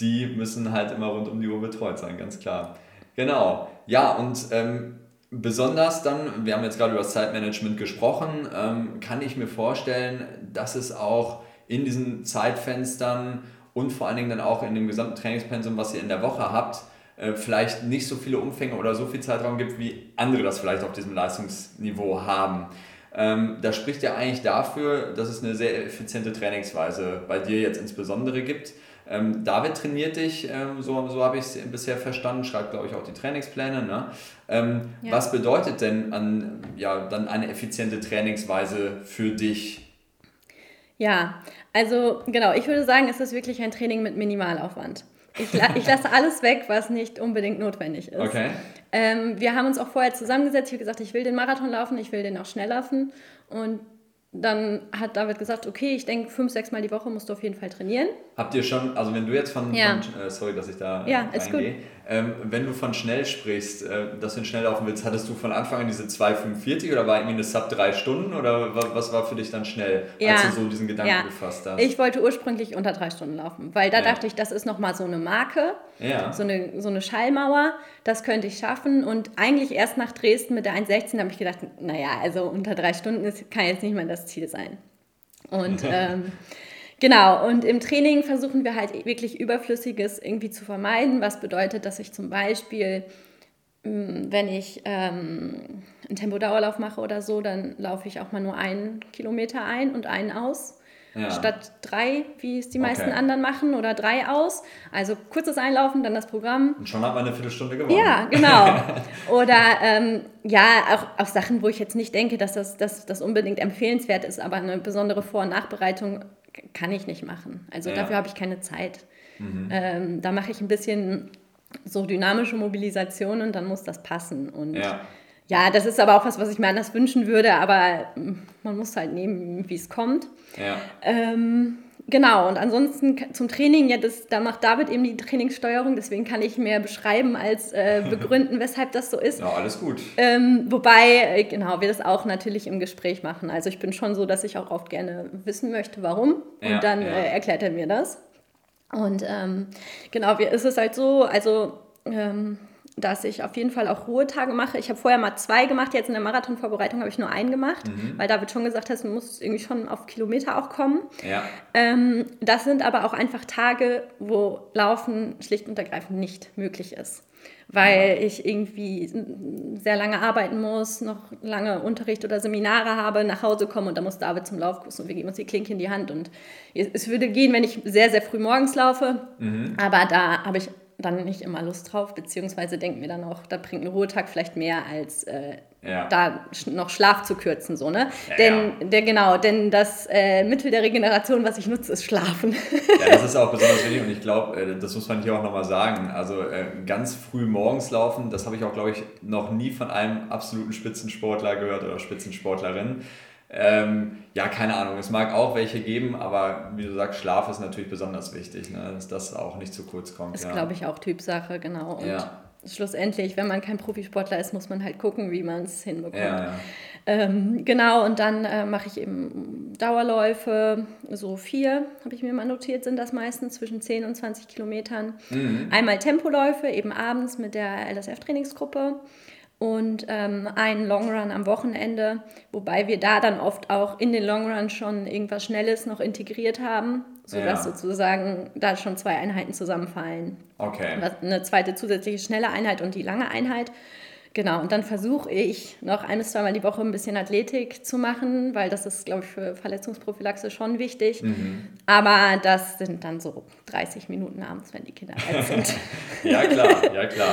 die 0.00 0.26
müssen 0.26 0.70
halt 0.72 0.92
immer 0.92 1.06
rund 1.06 1.28
um 1.28 1.40
die 1.40 1.48
Uhr 1.48 1.62
betreut 1.62 1.98
sein, 1.98 2.18
ganz 2.18 2.38
klar. 2.38 2.76
Genau. 3.14 3.70
Ja, 3.86 4.12
und 4.12 4.38
ähm, 4.50 4.96
Besonders 5.30 6.02
dann, 6.02 6.44
wir 6.46 6.54
haben 6.54 6.62
jetzt 6.62 6.78
gerade 6.78 6.92
über 6.92 7.02
das 7.02 7.12
Zeitmanagement 7.12 7.76
gesprochen, 7.76 8.48
ähm, 8.54 9.00
kann 9.00 9.22
ich 9.22 9.36
mir 9.36 9.48
vorstellen, 9.48 10.26
dass 10.52 10.76
es 10.76 10.92
auch 10.92 11.42
in 11.66 11.84
diesen 11.84 12.24
Zeitfenstern 12.24 13.42
und 13.74 13.90
vor 13.90 14.06
allen 14.06 14.16
Dingen 14.16 14.30
dann 14.30 14.40
auch 14.40 14.62
in 14.62 14.74
dem 14.74 14.86
gesamten 14.86 15.16
Trainingspensum, 15.16 15.76
was 15.76 15.94
ihr 15.94 16.00
in 16.00 16.08
der 16.08 16.22
Woche 16.22 16.52
habt, 16.52 16.82
äh, 17.16 17.32
vielleicht 17.32 17.82
nicht 17.82 18.06
so 18.06 18.14
viele 18.14 18.38
Umfänge 18.38 18.76
oder 18.76 18.94
so 18.94 19.06
viel 19.06 19.20
Zeitraum 19.20 19.58
gibt, 19.58 19.78
wie 19.78 20.12
andere 20.16 20.44
das 20.44 20.60
vielleicht 20.60 20.84
auf 20.84 20.92
diesem 20.92 21.12
Leistungsniveau 21.12 22.22
haben. 22.22 22.68
Ähm, 23.12 23.56
das 23.62 23.74
spricht 23.74 24.02
ja 24.02 24.14
eigentlich 24.14 24.42
dafür, 24.42 25.12
dass 25.14 25.28
es 25.28 25.42
eine 25.42 25.56
sehr 25.56 25.86
effiziente 25.86 26.32
Trainingsweise 26.32 27.22
bei 27.26 27.40
dir 27.40 27.60
jetzt 27.60 27.80
insbesondere 27.80 28.42
gibt. 28.42 28.74
Ähm, 29.08 29.44
David 29.44 29.76
trainiert 29.76 30.16
dich, 30.16 30.48
ähm, 30.50 30.82
so, 30.82 31.06
so 31.08 31.22
habe 31.22 31.38
ich 31.38 31.44
es 31.44 31.58
bisher 31.70 31.96
verstanden, 31.96 32.44
schreibt, 32.44 32.72
glaube 32.72 32.86
ich, 32.86 32.94
auch 32.94 33.04
die 33.04 33.12
Trainingspläne. 33.12 33.82
Ne? 33.82 34.10
Ähm, 34.48 34.82
ja. 35.02 35.12
Was 35.12 35.30
bedeutet 35.30 35.80
denn 35.80 36.12
an, 36.12 36.60
ja, 36.76 37.06
dann 37.08 37.28
eine 37.28 37.48
effiziente 37.48 38.00
Trainingsweise 38.00 39.02
für 39.04 39.30
dich? 39.30 39.94
Ja, 40.98 41.42
also 41.72 42.22
genau, 42.26 42.52
ich 42.52 42.66
würde 42.66 42.84
sagen, 42.84 43.08
es 43.08 43.20
ist 43.20 43.32
wirklich 43.32 43.62
ein 43.62 43.70
Training 43.70 44.02
mit 44.02 44.16
Minimalaufwand. 44.16 45.04
Ich, 45.38 45.52
ich 45.52 45.86
lasse 45.86 46.10
alles 46.12 46.42
weg, 46.42 46.64
was 46.68 46.88
nicht 46.88 47.20
unbedingt 47.20 47.58
notwendig 47.58 48.08
ist. 48.08 48.18
Okay. 48.18 48.50
Ähm, 48.90 49.38
wir 49.38 49.54
haben 49.54 49.66
uns 49.66 49.78
auch 49.78 49.88
vorher 49.88 50.14
zusammengesetzt. 50.14 50.68
Ich 50.68 50.72
habe 50.72 50.78
gesagt, 50.78 51.00
ich 51.00 51.12
will 51.12 51.22
den 51.22 51.34
Marathon 51.34 51.70
laufen, 51.70 51.98
ich 51.98 52.10
will 52.12 52.22
den 52.22 52.38
auch 52.38 52.46
schnell 52.46 52.70
laufen. 52.70 53.12
Und 53.50 53.80
dann 54.32 54.82
hat 54.98 55.16
David 55.16 55.38
gesagt, 55.38 55.66
okay, 55.66 55.94
ich 55.94 56.06
denke, 56.06 56.30
fünf, 56.30 56.50
sechs 56.50 56.72
Mal 56.72 56.82
die 56.82 56.90
Woche 56.90 57.10
musst 57.10 57.28
du 57.28 57.34
auf 57.34 57.42
jeden 57.42 57.54
Fall 57.54 57.68
trainieren. 57.68 58.08
Habt 58.36 58.54
ihr 58.54 58.62
schon, 58.62 58.94
also 58.98 59.14
wenn 59.14 59.26
du 59.26 59.32
jetzt 59.32 59.50
von, 59.52 59.72
Ja. 59.72 59.98
von 60.02 60.20
äh, 60.20 60.28
sorry, 60.30 60.54
dass 60.54 60.68
ich 60.68 60.76
da 60.76 61.06
Ja, 61.06 61.30
äh, 61.32 61.38
ist 61.38 61.46
reingehe, 61.54 61.76
ähm, 62.06 62.34
wenn 62.44 62.66
du 62.66 62.74
von 62.74 62.92
schnell 62.92 63.24
sprichst, 63.24 63.82
äh, 63.84 64.08
dass 64.20 64.34
du 64.34 64.44
schnell 64.44 64.64
laufen 64.64 64.86
willst, 64.86 65.06
hattest 65.06 65.26
du 65.30 65.34
von 65.34 65.52
Anfang 65.52 65.80
an 65.80 65.86
diese 65.86 66.06
2,45 66.06 66.92
oder 66.92 67.06
war 67.06 67.16
irgendwie 67.16 67.32
eine 67.32 67.44
Sub 67.44 67.70
3 67.70 67.94
Stunden 67.94 68.34
oder 68.34 68.74
wa- 68.74 68.90
was 68.92 69.10
war 69.10 69.24
für 69.24 69.36
dich 69.36 69.50
dann 69.50 69.64
schnell, 69.64 70.06
Ja. 70.18 70.32
als 70.34 70.42
du 70.54 70.60
so 70.62 70.68
diesen 70.68 70.86
Gedanken 70.86 71.14
Ja. 71.14 71.22
gefasst 71.22 71.64
hast? 71.64 71.80
Ich 71.80 71.98
wollte 71.98 72.20
ursprünglich 72.22 72.76
unter 72.76 72.92
drei 72.92 73.08
Stunden 73.08 73.36
laufen, 73.36 73.70
weil 73.74 73.88
da 73.88 73.98
Ja. 74.00 74.04
dachte 74.04 74.26
ich, 74.26 74.34
das 74.34 74.52
ist 74.52 74.66
nochmal 74.66 74.94
so 74.94 75.04
eine 75.04 75.16
Marke, 75.16 75.72
ja. 75.98 76.30
so 76.34 76.42
eine, 76.42 76.82
so 76.82 76.90
eine 76.90 77.00
Schallmauer, 77.00 77.72
das 78.04 78.22
könnte 78.22 78.48
ich 78.48 78.58
schaffen. 78.58 79.04
Und 79.04 79.30
eigentlich 79.36 79.72
erst 79.72 79.96
nach 79.96 80.12
Dresden 80.12 80.52
mit 80.54 80.66
der 80.66 80.74
1,16 80.74 81.18
habe 81.20 81.30
ich 81.30 81.38
gedacht, 81.38 81.60
naja, 81.80 82.08
also 82.22 82.42
unter 82.42 82.74
drei 82.74 82.92
Stunden 82.92 83.24
ist, 83.24 83.50
kann 83.50 83.64
jetzt 83.64 83.82
nicht 83.82 83.94
mehr 83.94 84.04
das 84.04 84.26
Ziel 84.26 84.46
sein. 84.46 84.76
Und 85.50 85.80
ähm, 85.90 86.32
genau, 87.00 87.46
und 87.46 87.64
im 87.64 87.80
Training 87.80 88.22
versuchen 88.22 88.64
wir 88.64 88.74
halt 88.74 89.04
wirklich 89.04 89.40
Überflüssiges 89.40 90.18
irgendwie 90.18 90.50
zu 90.50 90.64
vermeiden, 90.64 91.20
was 91.20 91.40
bedeutet, 91.40 91.84
dass 91.84 91.98
ich 91.98 92.12
zum 92.12 92.30
Beispiel, 92.30 93.04
mh, 93.84 94.26
wenn 94.30 94.48
ich 94.48 94.82
ähm, 94.84 95.82
einen 96.08 96.16
Tempodauerlauf 96.16 96.78
mache 96.78 97.00
oder 97.00 97.22
so, 97.22 97.40
dann 97.40 97.74
laufe 97.78 98.08
ich 98.08 98.20
auch 98.20 98.32
mal 98.32 98.40
nur 98.40 98.56
einen 98.56 99.00
Kilometer 99.12 99.64
ein 99.64 99.94
und 99.94 100.06
einen 100.06 100.30
aus. 100.32 100.78
Ja. 101.14 101.30
Statt 101.30 101.72
drei, 101.80 102.26
wie 102.40 102.58
es 102.58 102.68
die 102.68 102.78
meisten 102.78 103.08
Okay. 103.08 103.18
anderen 103.18 103.40
machen, 103.40 103.72
oder 103.74 103.94
drei 103.94 104.28
aus. 104.28 104.62
Also 104.92 105.16
kurzes 105.30 105.56
Einlaufen, 105.56 106.02
dann 106.02 106.14
das 106.14 106.26
Programm. 106.26 106.74
Und 106.78 106.86
schon 106.90 107.00
hat 107.00 107.14
man 107.14 107.24
eine 107.24 107.32
Viertelstunde 107.32 107.78
gewonnen. 107.78 107.96
Ja, 107.96 108.26
genau. 108.26 108.66
Oder 109.34 109.56
ähm, 109.82 110.20
ja, 110.44 110.60
auch, 110.92 111.22
auch 111.22 111.26
Sachen, 111.26 111.62
wo 111.62 111.68
ich 111.68 111.78
jetzt 111.78 111.96
nicht 111.96 112.14
denke, 112.14 112.36
dass 112.36 112.52
das, 112.52 112.76
dass 112.76 113.06
das 113.06 113.22
unbedingt 113.22 113.60
empfehlenswert 113.60 114.24
ist, 114.24 114.38
aber 114.38 114.56
eine 114.56 114.76
besondere 114.76 115.22
Vor- 115.22 115.40
und 115.40 115.48
Nachbereitung 115.48 116.22
kann 116.74 116.92
ich 116.92 117.06
nicht 117.06 117.24
machen. 117.24 117.66
Also 117.72 117.90
Ja. 117.90 117.96
Mhm. 117.96 118.00
dafür 118.00 118.16
habe 118.16 118.28
ich 118.28 118.34
keine 118.34 118.60
Zeit. 118.60 119.04
Ähm, 119.70 120.22
da 120.22 120.32
mache 120.32 120.50
ich 120.50 120.60
ein 120.62 120.68
bisschen 120.68 121.30
so 121.84 122.06
dynamische 122.06 122.56
Mobilisation 122.56 123.42
und 123.42 123.54
dann 123.54 123.66
muss 123.66 123.82
das 123.82 124.02
passen. 124.02 124.48
Und 124.48 124.74
Ja. 124.74 125.00
ja, 125.48 125.70
das 125.70 125.84
ist 125.84 126.00
aber 126.00 126.16
auch 126.16 126.24
was, 126.24 126.38
was 126.38 126.48
ich 126.50 126.58
mir 126.58 126.68
anders 126.68 126.94
wünschen 126.94 127.26
würde, 127.26 127.52
aber 127.54 128.06
mm, 128.16 128.32
man 128.62 128.76
muss 128.78 128.96
halt 128.96 129.12
nehmen, 129.12 129.68
wie 129.68 129.74
es 129.74 129.88
kommt. 129.90 130.26
Ja. 130.56 130.76
Ähm, 131.02 131.78
genau, 132.08 132.48
und 132.48 132.58
ansonsten 132.58 133.32
zum 133.32 133.48
Training, 133.48 133.88
ja, 133.88 133.96
das, 133.96 134.26
da 134.26 134.40
macht 134.40 134.62
David 134.64 134.90
eben 134.90 135.04
die 135.04 135.16
Trainingssteuerung, 135.16 135.96
deswegen 135.96 136.24
kann 136.24 136.42
ich 136.42 136.58
mehr 136.58 136.80
beschreiben 136.80 137.36
als 137.36 137.72
äh, 137.72 138.02
begründen, 138.10 138.60
weshalb 138.60 138.92
das 138.92 139.10
so 139.10 139.18
ist. 139.18 139.40
ja, 139.40 139.48
alles 139.48 139.80
gut. 139.80 140.00
Ähm, 140.16 140.66
wobei, 140.68 141.36
äh, 141.36 141.44
genau, 141.44 141.80
wir 141.80 141.88
das 141.88 142.00
auch 142.00 142.24
natürlich 142.24 142.66
im 142.66 142.80
Gespräch 142.80 143.22
machen. 143.22 143.50
Also 143.50 143.68
ich 143.68 143.78
bin 143.78 143.92
schon 143.92 144.14
so, 144.14 144.26
dass 144.26 144.44
ich 144.44 144.58
auch 144.58 144.70
oft 144.70 144.90
gerne 144.90 145.30
wissen 145.44 145.70
möchte, 145.70 146.02
warum. 146.02 146.42
Und 146.62 146.68
Ja, 146.68 146.78
dann 146.80 147.02
ja. 147.02 147.08
Äh, 147.08 147.28
erklärt 147.28 147.62
er 147.62 147.70
mir 147.70 147.86
das. 147.86 148.18
Und 148.92 149.24
ähm, 149.26 149.66
genau, 150.10 150.38
wir, 150.38 150.50
ist 150.52 150.64
es 150.64 150.76
halt 150.76 150.94
so, 150.94 151.24
also 151.24 151.78
ähm, 152.04 152.58
dass 152.98 153.24
ich 153.24 153.42
auf 153.42 153.54
jeden 153.58 153.70
Fall 153.70 153.88
auch 153.88 154.08
Ruhetage 154.08 154.54
mache. 154.54 154.78
Ich 154.78 154.88
habe 154.88 154.98
vorher 154.98 155.18
mal 155.18 155.36
zwei 155.36 155.66
gemacht, 155.66 155.92
jetzt 155.92 156.06
in 156.08 156.14
der 156.14 156.22
Marathonvorbereitung 156.22 157.00
habe 157.00 157.10
ich 157.10 157.18
nur 157.18 157.28
einen 157.28 157.50
gemacht, 157.50 157.86
Mhm. 157.88 158.14
weil 158.16 158.26
David 158.26 158.50
schon 158.50 158.64
gesagt 158.64 158.88
hat, 158.88 159.04
du 159.04 159.08
musst 159.08 159.42
irgendwie 159.42 159.62
schon 159.62 159.86
auf 159.88 160.06
Kilometer 160.06 160.56
auch 160.56 160.70
kommen. 160.70 161.00
Ja. 161.22 161.42
Ähm, 161.74 162.24
das 162.40 162.64
sind 162.64 162.82
aber 162.84 163.04
auch 163.04 163.12
einfach 163.12 163.44
Tage, 163.44 164.04
wo 164.18 164.70
Laufen 164.72 165.36
schlicht 165.40 165.68
und 165.68 165.78
ergreifend 165.78 166.18
nicht 166.18 166.56
möglich 166.56 166.94
ist. 166.94 167.22
Weil 167.68 168.18
ich 168.22 168.46
irgendwie 168.46 169.10
sehr 169.74 169.96
lange 169.96 170.20
arbeiten 170.20 170.60
muss, 170.60 171.00
noch 171.02 171.18
lange 171.42 171.80
Unterricht 171.82 172.24
oder 172.24 172.40
Seminare 172.40 172.96
habe, 172.96 173.24
nach 173.24 173.42
Hause 173.42 173.66
komme 173.66 173.88
und 173.88 173.96
dann 173.98 174.04
muss 174.04 174.18
David 174.18 174.46
zum 174.46 174.58
Laufkurs 174.58 174.98
und 175.00 175.08
wir 175.08 175.14
geben 175.14 175.28
uns 175.28 175.36
die 175.36 175.44
Klinke 175.44 175.72
in 175.72 175.78
die 175.78 175.90
Hand. 175.90 176.10
Und 176.10 176.30
es 176.74 177.08
würde 177.08 177.28
gehen, 177.28 177.52
wenn 177.52 177.64
ich 177.64 177.80
sehr, 177.84 178.08
sehr 178.10 178.22
früh 178.22 178.38
morgens 178.38 178.74
laufe, 178.74 179.26
aber 179.76 180.06
da 180.08 180.44
habe 180.44 180.58
ich 180.58 180.70
dann 180.98 181.22
nicht 181.24 181.42
immer 181.42 181.62
Lust 181.62 181.92
drauf, 181.92 182.14
beziehungsweise 182.14 182.78
denken 182.78 183.00
wir 183.02 183.08
dann 183.08 183.24
auch, 183.24 183.46
da 183.46 183.58
bringt 183.58 183.84
ein 183.84 183.88
Ruhetag 183.88 184.28
vielleicht 184.28 184.56
mehr 184.56 184.86
als 184.90 185.24
äh, 185.24 185.58
Ja. 185.82 186.08
da 186.08 186.46
noch 186.66 186.88
Schlaf 186.88 187.22
zu 187.24 187.34
kürzen, 187.34 187.76
so, 187.76 187.90
ne? 187.90 188.08
Ja, 188.30 188.36
denn, 188.36 188.90
Der, 188.90 189.02
genau, 189.02 189.36
denn 189.36 189.70
das 189.70 190.06
äh, 190.10 190.42
Mittel 190.42 190.70
der 190.70 190.82
Regeneration, 190.82 191.44
was 191.44 191.58
ich 191.58 191.66
nutze, 191.66 191.92
ist 191.92 192.02
Schlafen. 192.04 192.52
Ja, 192.98 193.10
das 193.12 193.24
ist 193.24 193.36
auch 193.36 193.50
besonders 193.52 193.84
wichtig 193.84 194.00
und 194.00 194.10
ich 194.10 194.20
glaube, 194.22 194.58
äh, 194.60 194.78
das 194.78 194.94
muss 194.94 195.06
man 195.08 195.22
hier 195.22 195.34
auch 195.38 195.42
nochmal 195.42 195.64
sagen. 195.64 196.10
Also 196.10 196.40
äh, 196.48 196.64
ganz 196.86 197.14
früh 197.14 197.44
morgens 197.44 197.90
laufen, 197.90 198.30
das 198.30 198.46
habe 198.46 198.56
ich 198.56 198.64
auch, 198.64 198.72
glaube 198.72 198.90
ich, 198.92 199.02
noch 199.20 199.52
nie 199.52 199.70
von 199.70 199.90
einem 199.90 200.30
absoluten 200.32 200.72
Spitzensportler 200.72 201.56
gehört 201.56 201.84
oder 201.84 201.98
Spitzensportlerin. 201.98 203.02
Ähm, 203.48 204.18
ja, 204.34 204.48
keine 204.48 204.74
Ahnung, 204.74 204.98
es 204.98 205.10
mag 205.10 205.32
auch 205.32 205.54
welche 205.54 205.80
geben, 205.80 206.16
aber 206.16 206.72
wie 206.74 206.84
du 206.84 206.92
sagst, 206.92 207.20
Schlaf 207.20 207.48
ist 207.48 207.60
natürlich 207.60 207.88
besonders 207.88 208.34
wichtig, 208.34 208.70
ne? 208.70 208.90
dass 208.92 209.06
das 209.06 209.34
auch 209.34 209.56
nicht 209.56 209.72
zu 209.72 209.84
kurz 209.86 210.16
kommt. 210.16 210.34
Das 210.34 210.40
ist, 210.40 210.48
ja. 210.48 210.52
glaube 210.52 210.72
ich, 210.72 210.84
auch 210.84 210.98
Typsache, 210.98 211.60
genau. 211.60 211.94
Und 211.94 212.06
Ja. 212.06 212.42
schlussendlich, 212.66 213.36
wenn 213.36 213.46
man 213.46 213.60
kein 213.60 213.76
Profisportler 213.76 214.40
ist, 214.40 214.52
muss 214.52 214.68
man 214.68 214.82
halt 214.82 214.98
gucken, 214.98 215.30
wie 215.30 215.44
man 215.44 215.62
es 215.62 215.84
hinbekommt. 215.84 216.16
Ja, 216.16 216.44
ja. 216.44 216.52
Ähm, 217.08 217.64
genau, 217.64 218.04
und 218.04 218.18
dann 218.18 218.44
äh, 218.44 218.66
mache 218.66 218.88
ich 218.88 219.00
eben 219.00 219.72
Dauerläufe, 219.78 220.84
so 221.08 221.36
vier, 221.36 221.86
habe 222.04 222.16
ich 222.16 222.24
mir 222.24 222.32
mal 222.32 222.46
notiert, 222.46 222.82
sind 222.82 222.96
das 222.96 223.12
meistens 223.12 223.54
zwischen 223.54 223.80
10 223.80 224.04
und 224.04 224.16
20 224.16 224.48
Kilometern. 224.48 225.14
Mhm. 225.30 225.68
Einmal 225.70 226.00
Tempoläufe, 226.00 226.66
eben 226.66 226.90
abends 226.90 227.38
mit 227.38 227.54
der 227.54 227.88
LSF-Trainingsgruppe 227.94 228.96
und 229.58 230.04
ähm, 230.08 230.48
einen 230.54 230.86
Longrun 230.86 231.30
am 231.30 231.46
Wochenende, 231.46 232.22
wobei 232.52 232.88
wir 232.88 233.00
da 233.00 233.20
dann 233.20 233.40
oft 233.40 233.70
auch 233.70 233.98
in 234.00 234.12
den 234.12 234.24
Longrun 234.24 234.68
schon 234.70 235.06
irgendwas 235.06 235.44
Schnelles 235.44 235.86
noch 235.86 236.00
integriert 236.00 236.60
haben, 236.60 237.04
sodass 237.24 237.64
Ja. 237.64 237.72
sozusagen 237.72 238.50
da 238.54 238.76
schon 238.76 238.96
zwei 238.98 239.16
Einheiten 239.16 239.54
zusammenfallen. 239.54 240.36
Okay. 240.58 240.98
Eine 241.22 241.42
zweite 241.42 241.74
zusätzliche 241.74 242.18
schnelle 242.18 242.50
Einheit 242.50 242.82
und 242.82 242.94
die 242.94 243.02
lange 243.02 243.30
Einheit. 243.30 243.72
Genau, 244.34 244.60
und 244.60 244.70
dann 244.70 244.82
versuche 244.82 245.30
ich 245.30 245.78
noch 245.80 246.04
ein 246.04 246.18
bis 246.18 246.32
zweimal 246.32 246.52
die 246.52 246.62
Woche 246.62 246.82
ein 246.82 246.90
bisschen 246.92 247.16
Athletik 247.16 247.86
zu 247.86 247.96
machen, 247.96 248.54
weil 248.54 248.68
das 248.68 248.84
ist, 248.84 249.06
glaube 249.06 249.24
ich, 249.24 249.30
für 249.30 249.56
Verletzungsprophylaxe 249.56 250.50
schon 250.50 250.78
wichtig. 250.78 251.22
Mhm. 251.22 251.68
Aber 251.86 252.38
das 252.42 252.76
sind 252.76 253.02
dann 253.02 253.18
so 253.20 253.44
30 253.64 254.10
Minuten 254.10 254.42
abends, 254.42 254.74
wenn 254.74 254.84
die 254.84 254.92
Kinder 254.92 255.14
alt 255.26 255.46
sind. 255.46 255.74
Ja, 256.24 256.42
klar, 256.44 256.92
ja, 256.94 257.06
klar. 257.06 257.32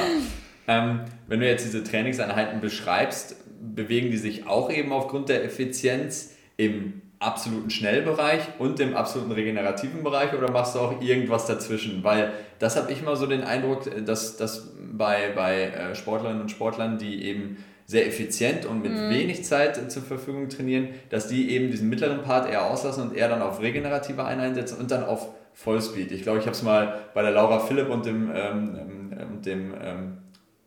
Ähm, 0.68 1.02
wenn 1.28 1.40
du 1.40 1.48
jetzt 1.48 1.66
diese 1.66 1.84
Trainingseinheiten 1.84 2.62
beschreibst, 2.62 3.36
bewegen 3.76 4.12
die 4.12 4.18
sich 4.18 4.48
auch 4.48 4.72
eben 4.72 4.92
aufgrund 4.92 5.30
der 5.30 5.44
Effizienz 5.44 6.36
im 6.58 7.02
absoluten 7.20 7.70
Schnellbereich 7.70 8.42
und 8.60 8.80
im 8.80 8.96
absoluten 8.96 9.32
regenerativen 9.32 10.04
Bereich 10.04 10.34
oder 10.34 10.52
machst 10.52 10.76
du 10.76 10.80
auch 10.80 11.02
irgendwas 11.02 11.46
dazwischen? 11.46 12.04
Weil 12.04 12.32
das 12.60 12.76
habe 12.76 12.92
ich 12.92 13.02
mal 13.02 13.16
so 13.16 13.26
den 13.26 13.44
Eindruck, 13.44 13.90
dass, 14.06 14.38
dass 14.38 14.74
bei, 14.92 15.32
bei 15.36 15.64
äh, 15.64 15.96
Sportlerinnen 15.96 16.42
und 16.42 16.52
Sportlern, 16.52 16.98
die 16.98 17.24
eben 17.24 17.58
sehr 17.86 18.08
effizient 18.08 18.66
und 18.66 18.82
mit 18.82 18.94
wenig 18.94 19.44
Zeit 19.44 19.92
zur 19.92 20.04
Verfügung 20.04 20.48
trainieren, 20.48 20.90
dass 21.10 21.28
die 21.28 21.52
eben 21.52 21.70
diesen 21.70 21.90
mittleren 21.90 22.22
Part 22.22 22.50
eher 22.50 22.66
auslassen 22.66 23.10
und 23.10 23.16
eher 23.16 23.28
dann 23.28 23.42
auf 23.42 23.62
regenerative 23.62 24.24
Einheiten 24.24 24.56
setzen 24.56 24.80
und 24.80 24.90
dann 24.90 25.04
auf 25.04 25.28
Vollspeed. 25.54 26.12
Ich 26.12 26.24
glaube, 26.24 26.40
ich 26.40 26.46
habe 26.46 26.56
es 26.56 26.64
mal 26.64 27.00
bei 27.14 27.22
der 27.22 27.32
Laura 27.32 27.60
Philipp 27.60 27.90
und 27.90 28.06
dem, 28.06 28.32
ähm, 28.34 29.12
ähm, 29.20 29.42
dem 29.42 29.74
ähm, 29.82 30.18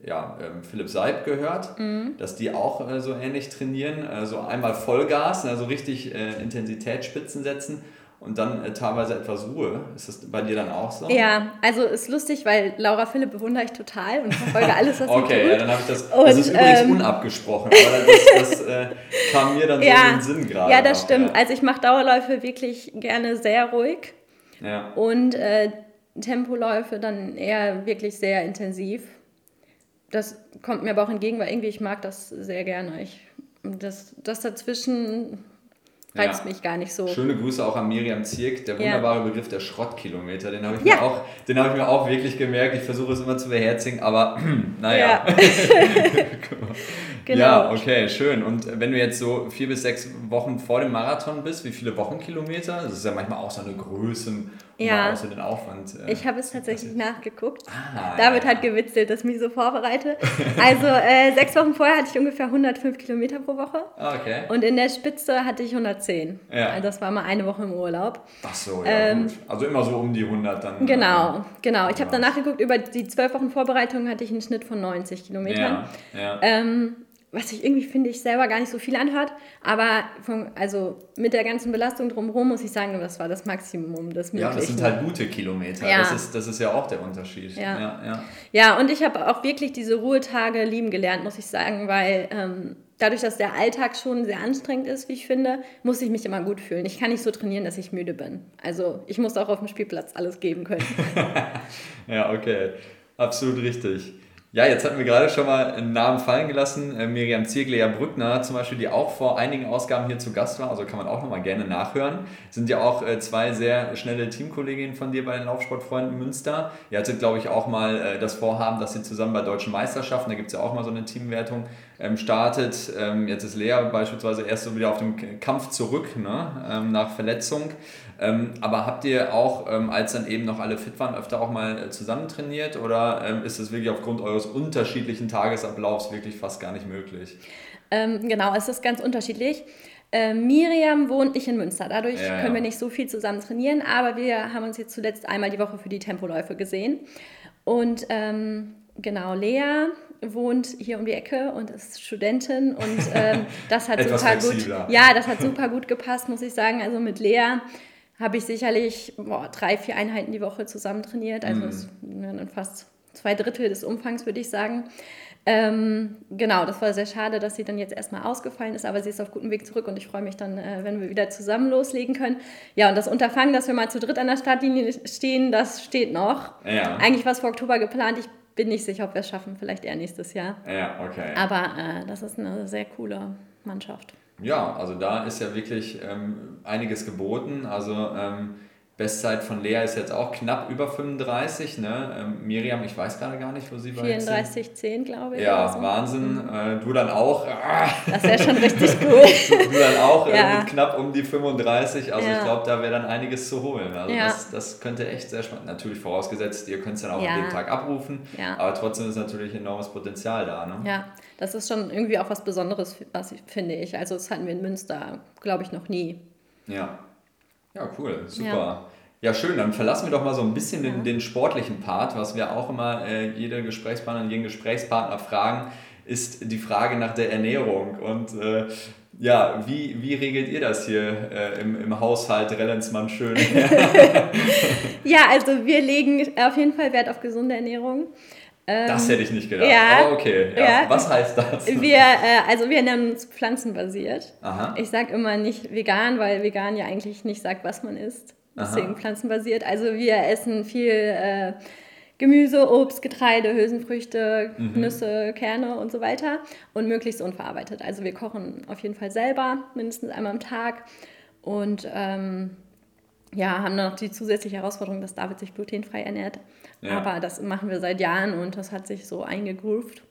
ja, 0.06 0.38
ähm, 0.40 0.62
Philipp 0.62 0.88
Seib 0.88 1.24
gehört, 1.24 1.70
dass 2.18 2.36
die 2.36 2.52
auch 2.52 2.88
äh, 2.88 3.00
so 3.00 3.12
ähnlich 3.14 3.48
trainieren. 3.48 4.06
Also 4.06 4.40
einmal 4.40 4.74
Vollgas, 4.74 5.44
also 5.44 5.64
richtig 5.64 6.14
äh, 6.14 6.40
Intensitätsspitzen 6.40 7.42
setzen 7.42 7.82
und 8.20 8.38
dann 8.38 8.64
äh, 8.64 8.72
teilweise 8.72 9.14
etwas 9.14 9.46
Ruhe. 9.48 9.80
Ist 9.96 10.08
das 10.08 10.30
bei 10.30 10.42
dir 10.42 10.54
dann 10.54 10.70
auch 10.70 10.92
so? 10.92 11.08
ja, 11.08 11.52
also 11.60 11.82
ist 11.82 12.08
lustig, 12.08 12.46
weil 12.46 12.74
Laura 12.76 13.04
Philipp 13.04 13.32
bewundere 13.32 13.64
ich 13.64 13.72
total 13.72 14.20
und 14.20 14.32
verfolge 14.32 14.72
alles, 14.74 15.00
was 15.00 15.08
sie 15.08 15.14
Okay, 15.14 15.42
tut. 15.42 15.50
ja, 15.50 15.58
dann 15.58 15.68
habe 15.68 15.80
ich 15.80 15.88
das. 15.88 16.02
Und, 16.02 16.28
das 16.28 16.38
ist 16.38 16.48
übrigens 16.50 16.80
ähm, 16.80 16.90
unabgesprochen, 16.92 17.70
aber 17.72 18.06
das, 18.06 18.50
das 18.50 18.60
äh, 18.62 18.86
kam 19.32 19.56
mir 19.56 19.66
dann 19.66 19.80
so 19.80 19.86
in 19.86 19.92
ja, 19.92 20.12
den 20.12 20.20
Sinn 20.22 20.46
gerade. 20.48 20.72
ja, 20.72 20.82
das 20.82 20.98
noch, 20.98 21.04
stimmt. 21.04 21.28
Ja. 21.30 21.34
Also 21.34 21.52
ich 21.52 21.62
mache 21.62 21.80
Dauerläufe 21.80 22.42
wirklich 22.44 22.92
gerne 22.94 23.36
sehr 23.36 23.70
ruhig. 23.70 24.14
Ja. 24.60 24.92
Und 24.94 25.34
äh, 25.34 25.70
Tempoläufe 26.20 26.98
dann 26.98 27.36
eher 27.36 27.84
wirklich 27.84 28.16
sehr 28.18 28.44
intensiv. 28.44 29.02
Das 30.10 30.36
kommt 30.62 30.82
mir 30.84 30.90
aber 30.90 31.02
auch 31.04 31.10
entgegen, 31.10 31.38
weil 31.38 31.48
irgendwie 31.48 31.68
ich 31.68 31.80
mag 31.80 32.00
das 32.02 32.28
sehr 32.28 32.64
gerne. 32.64 33.02
Ich, 33.02 33.20
das, 33.62 34.14
das 34.22 34.40
dazwischen 34.40 35.38
reizt 36.14 36.44
Ja. 36.44 36.50
mich 36.50 36.62
gar 36.62 36.76
nicht 36.78 36.94
so. 36.94 37.06
Schöne 37.08 37.36
Grüße 37.36 37.64
auch 37.66 37.76
an 37.76 37.88
Miriam 37.88 38.24
Zirk, 38.24 38.64
der 38.64 38.76
Ja. 38.76 38.80
wunderbare 38.80 39.24
Begriff 39.24 39.48
der 39.48 39.60
Schrottkilometer. 39.60 40.50
Den 40.52 40.64
habe 40.64 40.76
ich, 40.76 40.84
Ja. 40.86 40.94
mir 40.96 41.02
auch- 41.02 41.20
den 41.48 41.58
habe 41.58 41.70
ich 41.70 41.74
mir 41.76 41.88
auch 41.88 42.08
wirklich 42.08 42.38
gemerkt. 42.38 42.74
Ich 42.76 42.82
versuche 42.82 43.12
es 43.12 43.20
immer 43.20 43.36
zu 43.36 43.48
beherzigen, 43.50 44.00
aber 44.00 44.38
naja. 44.80 45.24
Ja. 45.26 45.34
genau. 47.24 47.38
Ja, 47.40 47.70
okay, 47.70 48.08
schön. 48.08 48.42
Und 48.42 48.80
wenn 48.80 48.92
du 48.92 48.98
jetzt 48.98 49.18
so 49.18 49.48
vier 49.50 49.68
bis 49.68 49.82
sechs 49.82 50.08
Wochen 50.28 50.58
vor 50.58 50.80
dem 50.80 50.92
Marathon 50.92 51.42
bist, 51.42 51.64
wie 51.64 51.72
viele 51.72 51.96
Wochenkilometer? 51.96 52.80
Das 52.84 52.92
ist 52.92 53.04
ja 53.04 53.12
manchmal 53.12 53.38
auch 53.38 53.50
so 53.50 53.62
eine 53.62 53.74
Größenordnung, 53.74 54.50
Ja. 54.78 55.12
Außer 55.12 55.28
den 55.28 55.40
Aufwand. 55.40 55.94
Äh, 56.06 56.12
ich 56.12 56.26
habe 56.26 56.40
es 56.40 56.50
tatsächlich 56.50 56.94
nachgeguckt. 56.94 57.62
Ah, 57.68 58.16
David 58.16 58.44
ja, 58.44 58.50
hat 58.50 58.62
gewitzelt, 58.62 59.08
dass 59.10 59.20
ich 59.20 59.24
mich 59.24 59.38
so 59.38 59.48
vorbereite. 59.48 60.16
Also 60.62 60.86
äh, 60.86 61.32
sechs 61.34 61.54
Wochen 61.56 61.74
vorher 61.74 61.98
hatte 61.98 62.08
ich 62.12 62.18
ungefähr 62.18 62.46
105 62.46 62.98
Kilometer 62.98 63.38
pro 63.40 63.56
Woche. 63.56 63.84
Okay. 63.96 64.42
Und 64.48 64.64
in 64.64 64.76
der 64.76 64.88
Spitze 64.88 65.44
hatte 65.44 65.62
ich 65.62 65.72
110. 65.72 66.40
Ja. 66.52 66.70
Also 66.70 66.82
das 66.82 67.00
war 67.00 67.10
mal 67.10 67.24
eine 67.24 67.46
Woche 67.46 67.62
im 67.62 67.72
Urlaub. 67.72 68.20
Ach 68.42 68.54
so, 68.54 68.84
ja 68.84 68.90
ähm, 68.90 69.22
gut. 69.24 69.34
Also 69.48 69.66
immer 69.66 69.82
so 69.82 69.96
um 69.96 70.12
die 70.12 70.24
100 70.24 70.62
dann. 70.62 70.86
Genau, 70.86 71.38
äh, 71.38 71.40
genau. 71.62 71.88
Ich 71.88 72.00
habe 72.00 72.10
dann 72.10 72.20
nachgeguckt, 72.20 72.60
über 72.60 72.78
die 72.78 73.06
zwölf 73.08 73.32
Wochen 73.34 73.50
Vorbereitung 73.50 74.08
hatte 74.08 74.24
ich 74.24 74.30
einen 74.30 74.42
Schnitt 74.42 74.64
von 74.64 74.80
90 74.80 75.26
Kilometern. 75.26 75.84
Ja, 76.12 76.20
ja. 76.20 76.38
Ähm, 76.42 76.96
was 77.36 77.50
sich 77.50 77.62
irgendwie, 77.62 77.84
finde 77.84 78.08
ich, 78.08 78.20
selber 78.20 78.48
gar 78.48 78.58
nicht 78.58 78.70
so 78.70 78.78
viel 78.78 78.96
anhört. 78.96 79.30
Aber 79.62 80.04
von, 80.22 80.50
also 80.54 80.96
mit 81.16 81.34
der 81.34 81.44
ganzen 81.44 81.70
Belastung 81.70 82.08
drumherum 82.08 82.48
muss 82.48 82.62
ich 82.62 82.72
sagen, 82.72 82.98
das 82.98 83.20
war 83.20 83.28
das 83.28 83.44
Maximum 83.44 84.06
Möglichen. 84.06 84.38
Ja, 84.38 84.52
das 84.52 84.66
sind 84.66 84.82
halt 84.82 85.04
gute 85.04 85.26
Kilometer. 85.26 85.88
Ja. 85.88 85.98
Das, 85.98 86.12
ist, 86.12 86.34
das 86.34 86.46
ist 86.46 86.60
ja 86.60 86.72
auch 86.72 86.86
der 86.86 87.02
Unterschied. 87.02 87.54
Ja, 87.56 87.78
ja, 87.78 88.02
ja. 88.04 88.24
ja 88.52 88.80
und 88.80 88.90
ich 88.90 89.04
habe 89.04 89.28
auch 89.28 89.44
wirklich 89.44 89.72
diese 89.72 89.96
Ruhetage 89.96 90.64
lieben 90.64 90.90
gelernt, 90.90 91.24
muss 91.24 91.38
ich 91.38 91.46
sagen, 91.46 91.88
weil 91.88 92.28
ähm, 92.30 92.76
dadurch, 92.98 93.20
dass 93.20 93.36
der 93.36 93.54
Alltag 93.54 93.96
schon 93.96 94.24
sehr 94.24 94.40
anstrengend 94.40 94.86
ist, 94.86 95.08
wie 95.08 95.12
ich 95.12 95.26
finde, 95.26 95.58
muss 95.82 96.00
ich 96.00 96.10
mich 96.10 96.24
immer 96.24 96.40
gut 96.42 96.60
fühlen. 96.60 96.86
Ich 96.86 96.98
kann 96.98 97.10
nicht 97.10 97.22
so 97.22 97.30
trainieren, 97.30 97.64
dass 97.64 97.76
ich 97.76 97.92
müde 97.92 98.14
bin. 98.14 98.40
Also 98.62 99.04
ich 99.06 99.18
muss 99.18 99.36
auch 99.36 99.48
auf 99.48 99.58
dem 99.58 99.68
Spielplatz 99.68 100.12
alles 100.14 100.40
geben 100.40 100.64
können. 100.64 100.84
ja, 102.06 102.32
okay. 102.32 102.70
Absolut 103.18 103.62
richtig. 103.62 104.12
Ja, 104.56 104.64
jetzt 104.64 104.86
hatten 104.86 104.96
wir 104.96 105.04
gerade 105.04 105.28
schon 105.28 105.44
mal 105.44 105.72
einen 105.72 105.92
Namen 105.92 106.18
fallen 106.18 106.48
gelassen. 106.48 106.98
Äh, 106.98 107.06
Miriam 107.06 107.44
Ziegler-Brückner 107.44 108.40
zum 108.40 108.56
Beispiel, 108.56 108.78
die 108.78 108.88
auch 108.88 109.14
vor 109.14 109.38
einigen 109.38 109.66
Ausgaben 109.66 110.06
hier 110.06 110.18
zu 110.18 110.32
Gast 110.32 110.58
war. 110.60 110.70
Also 110.70 110.86
kann 110.86 110.96
man 110.96 111.06
auch 111.06 111.22
noch 111.22 111.28
mal 111.28 111.42
gerne 111.42 111.66
nachhören. 111.66 112.20
Sind 112.48 112.70
ja 112.70 112.80
auch 112.80 113.06
äh, 113.06 113.18
zwei 113.18 113.52
sehr 113.52 113.94
schnelle 113.96 114.30
Teamkolleginnen 114.30 114.96
von 114.96 115.12
dir 115.12 115.26
bei 115.26 115.36
den 115.36 115.44
Laufsportfreunden 115.44 116.18
Münster. 116.18 116.70
Ihr 116.88 116.98
hattet, 117.00 117.18
glaube 117.18 117.36
ich, 117.36 117.48
auch 117.50 117.66
mal 117.66 117.98
äh, 117.98 118.18
das 118.18 118.32
Vorhaben, 118.32 118.80
dass 118.80 118.94
sie 118.94 119.02
zusammen 119.02 119.34
bei 119.34 119.42
deutschen 119.42 119.72
Meisterschaften, 119.72 120.30
da 120.30 120.36
gibt 120.36 120.46
es 120.46 120.54
ja 120.54 120.60
auch 120.60 120.72
mal 120.72 120.84
so 120.84 120.90
eine 120.90 121.04
Teamwertung, 121.04 121.64
ähm, 121.98 122.16
startet. 122.16 122.92
Ähm, 122.98 123.28
jetzt 123.28 123.44
ist 123.44 123.56
Lea 123.56 123.76
beispielsweise 123.90 124.42
erst 124.42 124.64
so 124.64 124.76
wieder 124.76 124.90
auf 124.90 124.98
dem 124.98 125.40
Kampf 125.40 125.70
zurück 125.70 126.16
ne? 126.16 126.66
ähm, 126.70 126.92
nach 126.92 127.14
Verletzung. 127.14 127.70
Ähm, 128.18 128.54
aber 128.60 128.86
habt 128.86 129.04
ihr 129.04 129.34
auch, 129.34 129.66
ähm, 129.70 129.90
als 129.90 130.12
dann 130.12 130.26
eben 130.26 130.44
noch 130.44 130.58
alle 130.58 130.78
fit 130.78 130.98
waren, 130.98 131.14
öfter 131.14 131.40
auch 131.40 131.50
mal 131.50 131.78
äh, 131.78 131.90
zusammen 131.90 132.28
trainiert 132.28 132.76
oder 132.76 133.22
ähm, 133.26 133.44
ist 133.44 133.58
es 133.58 133.72
wirklich 133.72 133.90
aufgrund 133.90 134.20
eures 134.20 134.46
unterschiedlichen 134.46 135.28
Tagesablaufs 135.28 136.12
wirklich 136.12 136.36
fast 136.36 136.60
gar 136.60 136.72
nicht 136.72 136.88
möglich? 136.88 137.36
Genau, 137.88 138.52
es 138.56 138.68
ist 138.68 138.82
ganz 138.82 138.98
unterschiedlich. 138.98 139.62
Äh, 140.10 140.34
Miriam 140.34 141.08
wohnt 141.08 141.36
nicht 141.36 141.46
in 141.46 141.56
Münster, 141.56 141.88
dadurch 141.88 142.20
ja, 142.20 142.40
können 142.40 142.52
wir 142.52 142.60
nicht 142.60 142.78
so 142.78 142.88
viel 142.88 143.08
zusammen 143.08 143.38
trainieren, 143.40 143.80
aber 143.80 144.16
wir 144.16 144.52
haben 144.52 144.64
uns 144.64 144.76
jetzt 144.76 144.92
zuletzt 144.92 145.28
einmal 145.28 145.50
die 145.50 145.60
Woche 145.60 145.78
für 145.78 145.88
die 145.88 146.00
Tempoläufe 146.00 146.56
gesehen. 146.56 146.98
Und 147.62 148.08
genau, 148.08 149.34
Lea 149.34 149.86
wohnt 150.24 150.66
hier 150.78 150.98
um 150.98 151.04
die 151.04 151.12
Ecke 151.12 151.52
und 151.52 151.70
ist 151.70 152.02
Studentin 152.02 152.74
und 152.74 152.98
ähm, 153.14 153.46
das 153.68 153.88
hat 153.88 154.00
super 154.02 154.36
gut. 154.36 154.66
Ja, 154.88 155.14
das 155.14 155.26
hat 155.26 155.40
super 155.40 155.68
gut 155.68 155.88
gepasst, 155.88 156.28
muss 156.28 156.42
ich 156.42 156.54
sagen. 156.54 156.82
Also 156.82 157.00
mit 157.00 157.18
Lea 157.18 157.58
habe 158.18 158.36
ich 158.36 158.44
sicherlich 158.44 159.14
boah, 159.16 159.48
drei, 159.48 159.76
vier 159.76 159.96
Einheiten 159.96 160.32
die 160.32 160.40
Woche 160.40 160.66
zusammen 160.66 161.02
trainiert. 161.02 161.44
Also 161.44 161.86
mhm. 162.02 162.48
fast 162.48 162.86
zwei 163.12 163.34
Drittel 163.34 163.68
des 163.68 163.84
Umfangs, 163.84 164.26
würde 164.26 164.40
ich 164.40 164.50
sagen. 164.50 164.84
Ähm, 165.48 166.16
genau, 166.28 166.66
das 166.66 166.82
war 166.82 166.92
sehr 166.92 167.06
schade, 167.06 167.38
dass 167.38 167.54
sie 167.54 167.62
dann 167.62 167.78
jetzt 167.78 167.94
erstmal 167.94 168.24
ausgefallen 168.24 168.74
ist, 168.74 168.84
aber 168.84 169.00
sie 169.00 169.10
ist 169.10 169.20
auf 169.20 169.30
gutem 169.30 169.52
Weg 169.52 169.64
zurück 169.64 169.86
und 169.86 169.96
ich 169.96 170.08
freue 170.08 170.22
mich 170.22 170.36
dann, 170.36 170.58
äh, 170.58 170.80
wenn 170.82 171.00
wir 171.00 171.08
wieder 171.08 171.30
zusammen 171.30 171.70
loslegen 171.70 172.16
können. 172.16 172.38
Ja, 172.74 172.88
und 172.88 172.96
das 172.96 173.06
Unterfangen, 173.06 173.52
dass 173.52 173.68
wir 173.68 173.74
mal 173.74 173.88
zu 173.88 174.00
dritt 174.00 174.18
an 174.18 174.26
der 174.26 174.36
Startlinie 174.36 174.92
stehen, 175.04 175.52
das 175.52 175.84
steht 175.84 176.12
noch. 176.12 176.54
Ja. 176.64 176.96
Eigentlich 176.96 177.24
war 177.24 177.30
es 177.30 177.40
für 177.40 177.46
Oktober 177.46 177.78
geplant. 177.78 178.18
Ich 178.18 178.26
bin 178.56 178.68
nicht 178.68 178.84
sicher, 178.84 179.04
ob 179.04 179.14
wir 179.14 179.20
es 179.20 179.28
schaffen, 179.28 179.56
vielleicht 179.56 179.84
eher 179.84 179.94
nächstes 179.94 180.34
Jahr. 180.34 180.56
Ja, 180.66 180.98
okay. 181.04 181.34
Aber 181.36 181.74
äh, 181.78 182.06
das 182.06 182.22
ist 182.22 182.38
eine 182.38 182.66
sehr 182.66 182.86
coole 182.86 183.36
Mannschaft. 183.64 184.14
Ja, 184.42 184.74
also 184.74 184.94
da 184.94 185.24
ist 185.24 185.40
ja 185.40 185.54
wirklich 185.54 186.00
ähm, 186.02 186.58
einiges 186.64 187.06
geboten. 187.06 187.64
Also 187.66 187.94
ähm, 187.94 188.56
Bestzeit 188.96 189.44
von 189.44 189.62
Lea 189.62 189.84
ist 189.84 189.98
jetzt 189.98 190.10
auch 190.10 190.32
knapp 190.32 190.70
über 190.70 190.88
35. 190.88 191.76
Ne? 191.78 192.16
Ähm, 192.18 192.46
Miriam, 192.46 192.82
ich 192.82 192.96
weiß 192.96 193.18
gerade 193.18 193.38
gar 193.38 193.52
nicht, 193.52 193.70
wo 193.70 193.76
sie 193.76 193.94
war. 193.94 194.02
34, 194.02 194.74
10, 194.74 195.04
glaube 195.04 195.36
ich. 195.36 195.42
Ja, 195.42 195.68
so. 195.68 195.82
Wahnsinn. 195.82 196.46
Mhm. 196.46 196.48
Äh, 196.48 196.78
du 196.78 196.94
dann 196.94 197.10
auch. 197.10 197.46
Das 198.10 198.22
wäre 198.22 198.42
schon 198.42 198.56
richtig 198.56 198.96
cool. 199.02 199.24
du, 199.70 199.78
dann 199.78 199.98
auch 199.98 200.26
ja. 200.32 200.64
knapp 200.64 200.98
um 200.98 201.12
die 201.12 201.24
35. 201.24 202.14
Also 202.14 202.26
ja. 202.26 202.38
ich 202.38 202.44
glaube, 202.44 202.62
da 202.64 202.80
wäre 202.80 202.92
dann 202.92 203.04
einiges 203.04 203.50
zu 203.50 203.62
holen. 203.62 203.94
Also 203.94 204.14
ja. 204.14 204.28
das, 204.28 204.50
das 204.50 204.80
könnte 204.80 205.06
echt 205.06 205.28
sehr 205.28 205.42
spannend. 205.42 205.66
Natürlich 205.66 205.98
vorausgesetzt, 205.98 206.66
ihr 206.68 206.80
könnt 206.80 206.96
es 206.96 207.02
dann 207.02 207.10
auch 207.10 207.22
an 207.22 207.42
dem 207.42 207.50
Tag 207.50 207.70
abrufen. 207.70 208.20
Aber 208.56 208.72
trotzdem 208.72 209.10
ist 209.10 209.16
natürlich 209.16 209.54
enormes 209.54 209.90
Potenzial 209.90 210.46
da. 210.46 210.64
Ne? 210.64 210.76
Ja, 210.86 211.04
das 211.36 211.54
ist 211.54 211.68
schon 211.68 211.90
irgendwie 211.90 212.18
auch 212.18 212.30
was 212.30 212.42
Besonderes, 212.42 212.96
was 213.12 213.32
ich, 213.32 213.42
finde 213.46 213.74
ich. 213.74 213.98
Also 213.98 214.14
das 214.14 214.30
hatten 214.30 214.46
wir 214.46 214.54
in 214.54 214.62
Münster, 214.62 215.18
glaube 215.42 215.64
ich, 215.64 215.72
noch 215.72 215.90
nie. 215.90 216.18
Ja. 216.66 216.98
Ja, 217.76 217.90
cool, 217.98 218.24
super. 218.26 218.88
Ja. 219.20 219.28
ja. 219.28 219.34
schön, 219.34 219.58
dann 219.58 219.74
verlassen 219.74 220.06
wir 220.06 220.10
doch 220.10 220.24
mal 220.24 220.34
so 220.34 220.40
ein 220.40 220.54
bisschen 220.54 220.82
den, 220.82 221.04
den, 221.04 221.20
sportlichen 221.20 221.80
Part, 221.80 222.16
was 222.16 222.34
wir 222.34 222.56
auch 222.56 222.70
immer 222.70 223.06
äh, 223.06 223.28
jede 223.32 223.62
Gesprächspartnerin, 223.62 224.30
jeden 224.30 224.44
Gesprächspartner 224.44 225.18
fragen, 225.18 225.72
ist 226.06 226.50
die 226.50 226.56
Frage 226.56 226.96
nach 226.96 227.12
der 227.12 227.30
Ernährung. 227.30 227.98
Und 227.98 228.32
äh, 228.40 228.64
ja, 229.18 229.62
wie, 229.66 230.00
wie 230.00 230.14
regelt 230.14 230.48
ihr 230.48 230.60
das 230.60 230.86
hier 230.86 231.30
äh, 231.30 231.60
im, 231.60 231.78
im 231.78 232.00
Haushalt 232.00 232.50
Rellensmann 232.52 233.10
schön? 233.10 233.36
ja, 235.04 235.26
also 235.30 235.66
wir 235.66 235.82
legen 235.82 236.32
auf 236.38 236.56
jeden 236.56 236.72
Fall 236.72 236.94
Wert 236.94 237.10
auf 237.10 237.20
gesunde 237.20 237.56
Ernährung. 237.56 238.06
Das 238.66 239.04
ähm, 239.04 239.10
hätte 239.10 239.22
ich 239.22 239.30
nicht 239.30 239.48
gedacht. 239.48 239.70
Ja, 239.70 240.08
oh, 240.08 240.14
okay. 240.14 240.52
Ja. 240.56 240.64
ja. 240.64 240.84
Was 240.88 241.08
heißt 241.08 241.38
das? 241.38 241.66
Wir, 241.66 241.98
äh, 241.98 242.48
also 242.48 242.68
wir 242.68 242.82
nennen 242.82 243.12
uns 243.12 243.24
pflanzenbasiert. 243.24 244.32
Aha. 244.42 244.74
Ich 244.76 244.90
sage 244.90 245.12
immer 245.12 245.36
nicht 245.36 245.72
vegan, 245.72 246.18
weil 246.18 246.42
vegan 246.42 246.76
ja 246.76 246.86
eigentlich 246.86 247.24
nicht 247.24 247.42
sagt, 247.42 247.64
was 247.64 247.84
man 247.84 247.96
isst. 247.96 248.34
Deswegen 248.58 248.88
Aha. 248.88 248.94
pflanzenbasiert. 248.94 249.64
Also 249.64 249.94
wir 249.94 250.16
essen 250.16 250.64
viel 250.64 250.90
äh, 250.90 251.52
Gemüse, 252.18 252.68
Obst, 252.70 253.02
Getreide, 253.02 253.54
Hülsenfrüchte, 253.54 254.54
mhm. 254.56 254.80
Nüsse, 254.80 255.32
Kerne 255.34 255.76
und 255.76 255.92
so 255.92 256.00
weiter. 256.00 256.40
Und 256.74 256.88
möglichst 256.88 257.20
unverarbeitet. 257.20 257.82
Also 257.82 258.02
wir 258.02 258.14
kochen 258.14 258.62
auf 258.66 258.80
jeden 258.80 258.94
Fall 258.94 259.12
selber, 259.12 259.58
mindestens 259.74 260.10
einmal 260.10 260.32
am 260.32 260.40
Tag. 260.40 260.86
Und 261.42 261.88
ähm, 261.94 262.56
ja, 263.34 263.62
haben 263.62 263.76
noch 263.76 263.94
die 263.94 264.10
zusätzliche 264.10 264.56
Herausforderung, 264.56 265.00
dass 265.00 265.14
David 265.14 265.38
sich 265.38 265.54
glutenfrei 265.54 266.02
ernährt. 266.02 266.40
Ja. 266.80 266.98
Aber 266.98 267.20
das 267.20 267.40
machen 267.40 267.68
wir 267.68 267.80
seit 267.80 268.00
Jahren 268.00 268.38
und 268.38 268.56
das 268.56 268.72
hat 268.72 268.86
sich 268.86 269.06
so 269.06 269.22
eingegroovt. 269.22 270.02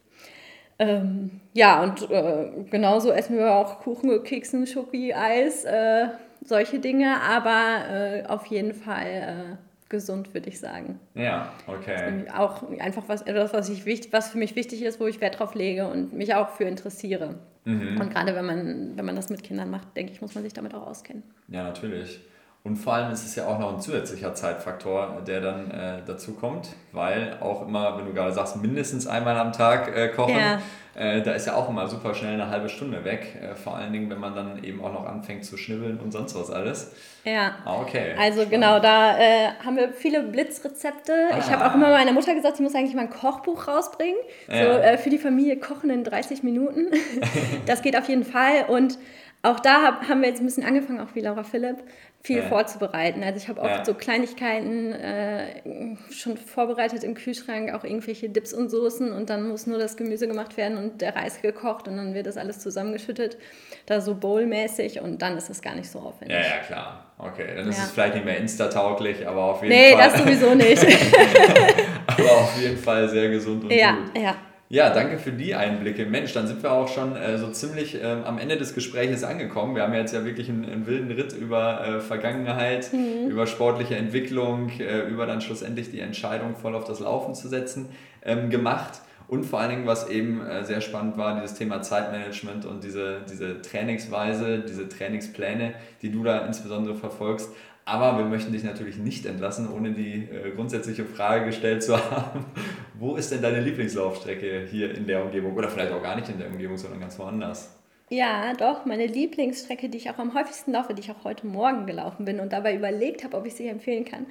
Ähm, 0.77 1.39
ja, 1.53 1.81
und 1.83 2.09
äh, 2.11 2.65
genauso 2.69 3.11
essen 3.11 3.37
wir 3.37 3.53
auch 3.53 3.79
Kuchen, 3.79 4.23
Keksen, 4.23 4.67
Schoki, 4.67 5.13
Eis, 5.13 5.63
äh, 5.63 6.07
solche 6.43 6.79
Dinge, 6.79 7.21
aber 7.21 7.89
äh, 7.89 8.25
auf 8.27 8.45
jeden 8.47 8.73
Fall 8.73 9.05
äh, 9.05 9.55
gesund, 9.89 10.33
würde 10.33 10.49
ich 10.49 10.59
sagen. 10.59 10.99
Ja, 11.13 11.53
okay. 11.67 12.25
Auch 12.35 12.63
einfach 12.79 13.03
was, 13.07 13.21
etwas, 13.21 13.53
was, 13.53 13.69
ich, 13.69 14.11
was 14.11 14.29
für 14.29 14.37
mich 14.37 14.55
wichtig 14.55 14.81
ist, 14.83 14.99
wo 14.99 15.07
ich 15.07 15.21
Wert 15.21 15.39
drauf 15.39 15.55
lege 15.55 15.87
und 15.87 16.13
mich 16.13 16.35
auch 16.35 16.49
für 16.49 16.65
interessiere. 16.65 17.35
Mhm. 17.63 17.99
Und 17.99 18.09
gerade 18.11 18.35
wenn 18.35 18.45
man, 18.45 18.93
wenn 18.97 19.05
man 19.05 19.15
das 19.15 19.29
mit 19.29 19.43
Kindern 19.43 19.69
macht, 19.69 19.95
denke 19.95 20.11
ich, 20.11 20.21
muss 20.21 20.35
man 20.35 20.43
sich 20.43 20.53
damit 20.53 20.73
auch 20.73 20.87
auskennen. 20.87 21.23
Ja, 21.47 21.63
natürlich. 21.63 22.19
Und 22.65 22.77
vor 22.77 22.93
allem 22.93 23.11
ist 23.11 23.23
es 23.23 23.35
ja 23.35 23.45
auch 23.45 23.59
noch 23.59 23.75
ein 23.75 23.79
zusätzlicher 23.79 24.33
Zeitfaktor, 24.33 25.21
der 25.27 25.39
dann 25.39 25.69
äh, 25.69 25.99
dazu 26.03 26.33
kommt, 26.33 26.69
weil 26.93 27.37
auch 27.39 27.67
immer, 27.67 27.95
wenn 27.95 28.07
du 28.07 28.13
gerade 28.13 28.33
sagst, 28.33 28.59
mindestens 28.59 29.05
einmal 29.05 29.37
am 29.37 29.53
Tag 29.53 29.95
äh, 29.95 30.07
kochen, 30.07 30.35
ja. 30.35 30.59
äh, 30.95 31.21
da 31.21 31.33
ist 31.33 31.45
ja 31.45 31.53
auch 31.53 31.69
immer 31.69 31.87
super 31.87 32.15
schnell 32.15 32.33
eine 32.33 32.49
halbe 32.49 32.67
Stunde 32.67 33.05
weg. 33.05 33.39
Äh, 33.39 33.53
vor 33.53 33.77
allen 33.77 33.93
Dingen, 33.93 34.09
wenn 34.09 34.19
man 34.19 34.33
dann 34.33 34.63
eben 34.63 34.83
auch 34.83 34.91
noch 34.91 35.05
anfängt 35.05 35.45
zu 35.45 35.57
schnibbeln 35.57 35.99
und 35.99 36.11
sonst 36.11 36.33
was 36.33 36.49
alles. 36.49 36.95
Ja. 37.23 37.53
Ah, 37.65 37.81
okay. 37.81 38.15
Also 38.17 38.41
Spannend. 38.41 38.51
genau, 38.51 38.79
da 38.79 39.19
äh, 39.19 39.49
haben 39.63 39.77
wir 39.77 39.93
viele 39.93 40.23
Blitzrezepte. 40.23 41.13
Ah. 41.33 41.37
Ich 41.37 41.51
habe 41.51 41.67
auch 41.67 41.75
immer 41.75 41.91
meiner 41.91 42.13
Mutter 42.13 42.33
gesagt, 42.33 42.57
sie 42.57 42.63
muss 42.63 42.73
eigentlich 42.73 42.95
mal 42.95 43.03
ein 43.03 43.09
Kochbuch 43.11 43.67
rausbringen. 43.67 44.17
Ja. 44.47 44.63
So 44.63 44.69
äh, 44.79 44.97
für 44.97 45.11
die 45.11 45.19
Familie 45.19 45.57
kochen 45.59 45.91
in 45.91 46.03
30 46.03 46.41
Minuten. 46.41 46.87
das 47.67 47.83
geht 47.83 47.95
auf 47.95 48.09
jeden 48.09 48.25
Fall. 48.25 48.65
Und 48.67 48.97
auch 49.45 49.59
da 49.59 49.81
hab, 49.81 50.09
haben 50.09 50.21
wir 50.21 50.29
jetzt 50.29 50.41
ein 50.41 50.45
bisschen 50.45 50.65
angefangen, 50.65 50.99
auch 50.99 51.13
wie 51.13 51.21
Laura 51.21 51.43
Philipp, 51.43 51.77
viel 52.23 52.37
ja. 52.37 52.43
vorzubereiten. 52.47 53.23
Also 53.23 53.37
ich 53.37 53.47
habe 53.47 53.61
oft 53.61 53.69
ja. 53.69 53.85
so 53.85 53.93
Kleinigkeiten 53.93 54.91
äh, 54.93 55.61
schon 56.11 56.37
vorbereitet 56.37 57.03
im 57.03 57.13
Kühlschrank, 57.13 57.71
auch 57.73 57.83
irgendwelche 57.83 58.29
Dips 58.29 58.53
und 58.53 58.69
Soßen 58.69 59.11
und 59.11 59.29
dann 59.29 59.47
muss 59.47 59.67
nur 59.67 59.77
das 59.77 59.95
Gemüse 59.95 60.27
gemacht 60.27 60.57
werden 60.57 60.77
und 60.77 61.01
der 61.01 61.15
Reis 61.15 61.41
gekocht 61.41 61.87
und 61.87 61.97
dann 61.97 62.15
wird 62.15 62.25
das 62.25 62.37
alles 62.37 62.59
zusammengeschüttet, 62.59 63.37
da 63.85 64.01
so 64.01 64.15
bowlmäßig 64.15 65.01
und 65.01 65.21
dann 65.21 65.37
ist 65.37 65.49
es 65.49 65.61
gar 65.61 65.75
nicht 65.75 65.89
so 65.89 65.99
aufwendig. 65.99 66.37
Ja, 66.37 66.43
ja, 66.43 66.57
klar. 66.65 67.05
Okay, 67.17 67.55
dann 67.55 67.69
ist 67.69 67.77
ja. 67.77 67.83
es 67.83 67.91
vielleicht 67.91 68.15
nicht 68.15 68.25
mehr 68.25 68.37
insta-tauglich, 68.37 69.27
aber 69.27 69.43
auf 69.43 69.61
jeden 69.61 69.75
nee, 69.75 69.91
Fall. 69.91 70.07
Nee, 70.07 70.13
das 70.13 70.17
sowieso 70.19 70.55
nicht. 70.55 70.83
aber 72.07 72.31
auf 72.31 72.59
jeden 72.59 72.77
Fall 72.77 73.07
sehr 73.07 73.29
gesund 73.29 73.63
und 73.63 73.69
gut. 73.69 73.77
Ja, 73.77 73.97
Ja, 74.15 74.35
danke 74.89 75.19
für 75.19 75.31
die 75.31 75.53
Einblicke. 75.53 76.07
Mensch, 76.07 76.33
dann 76.33 76.47
sind 76.47 76.63
wir 76.63 76.71
auch 76.71 76.87
schon 76.87 77.15
äh, 77.15 77.37
so 77.37 77.51
ziemlich 77.51 78.01
äh, 78.01 78.03
am 78.25 78.39
Ende 78.39 78.57
des 78.57 78.73
Gesprächs 78.73 79.23
angekommen. 79.23 79.75
Wir 79.75 79.83
haben 79.83 79.93
jetzt 79.93 80.13
ja 80.13 80.25
wirklich 80.25 80.49
einen, 80.49 80.65
einen 80.65 80.87
wilden 80.87 81.11
Ritt 81.11 81.33
über 81.33 81.85
äh, 81.85 81.99
Vergangenheit, 81.99 82.91
mhm. 82.91 83.29
über 83.29 83.45
sportliche 83.45 83.95
Entwicklung, 83.95 84.71
äh, 84.79 85.01
über 85.01 85.27
dann 85.27 85.41
schlussendlich 85.41 85.91
die 85.91 85.99
Entscheidung 85.99 86.55
voll 86.55 86.73
auf 86.73 86.85
das 86.85 86.99
Laufen 86.99 87.35
zu 87.35 87.47
setzen 87.47 87.89
ähm, 88.23 88.49
gemacht. 88.49 89.01
Und 89.27 89.43
vor 89.43 89.59
allen 89.59 89.69
Dingen, 89.69 89.87
was 89.87 90.09
eben 90.09 90.45
äh, 90.45 90.63
sehr 90.63 90.81
spannend 90.81 91.17
war, 91.17 91.35
dieses 91.35 91.55
Thema 91.55 91.81
Zeitmanagement 91.81 92.65
und 92.65 92.83
diese, 92.83 93.21
diese 93.29 93.61
Trainingsweise, 93.61 94.59
diese 94.59 94.87
Trainingspläne, 94.87 95.73
die 96.01 96.11
du 96.11 96.23
da 96.23 96.45
insbesondere 96.45 96.95
verfolgst. 96.95 97.49
Aber 97.85 98.17
wir 98.17 98.25
möchten 98.25 98.51
dich 98.51 98.63
natürlich 98.63 98.97
nicht 98.97 99.25
entlassen, 99.25 99.71
ohne 99.71 99.91
die 99.91 100.23
äh, 100.23 100.51
grundsätzliche 100.55 101.05
Frage 101.05 101.45
gestellt 101.45 101.83
zu 101.83 101.97
haben, 102.11 102.45
wo 102.95 103.15
ist 103.15 103.31
denn 103.31 103.41
deine 103.41 103.61
Lieblingslaufstrecke 103.61 104.67
hier 104.69 104.95
in 104.95 105.05
der 105.05 105.23
Umgebung? 105.23 105.55
Oder 105.55 105.69
vielleicht 105.69 105.91
auch 105.91 106.01
gar 106.01 106.15
nicht 106.15 106.29
in 106.29 106.39
der 106.39 106.47
Umgebung, 106.47 106.77
sondern 106.77 106.99
ganz 106.99 107.17
woanders. 107.19 107.75
Ja, 108.09 108.53
doch, 108.53 108.85
meine 108.85 109.07
Lieblingsstrecke, 109.07 109.89
die 109.89 109.97
ich 109.97 110.09
auch 110.11 110.19
am 110.19 110.35
häufigsten 110.35 110.71
laufe, 110.73 110.93
die 110.93 111.01
ich 111.01 111.09
auch 111.09 111.23
heute 111.23 111.47
Morgen 111.47 111.87
gelaufen 111.87 112.25
bin 112.25 112.39
und 112.39 112.53
dabei 112.53 112.75
überlegt 112.75 113.23
habe, 113.23 113.35
ob 113.35 113.47
ich 113.47 113.55
sie 113.55 113.67
empfehlen 113.67 114.05
kann, 114.05 114.27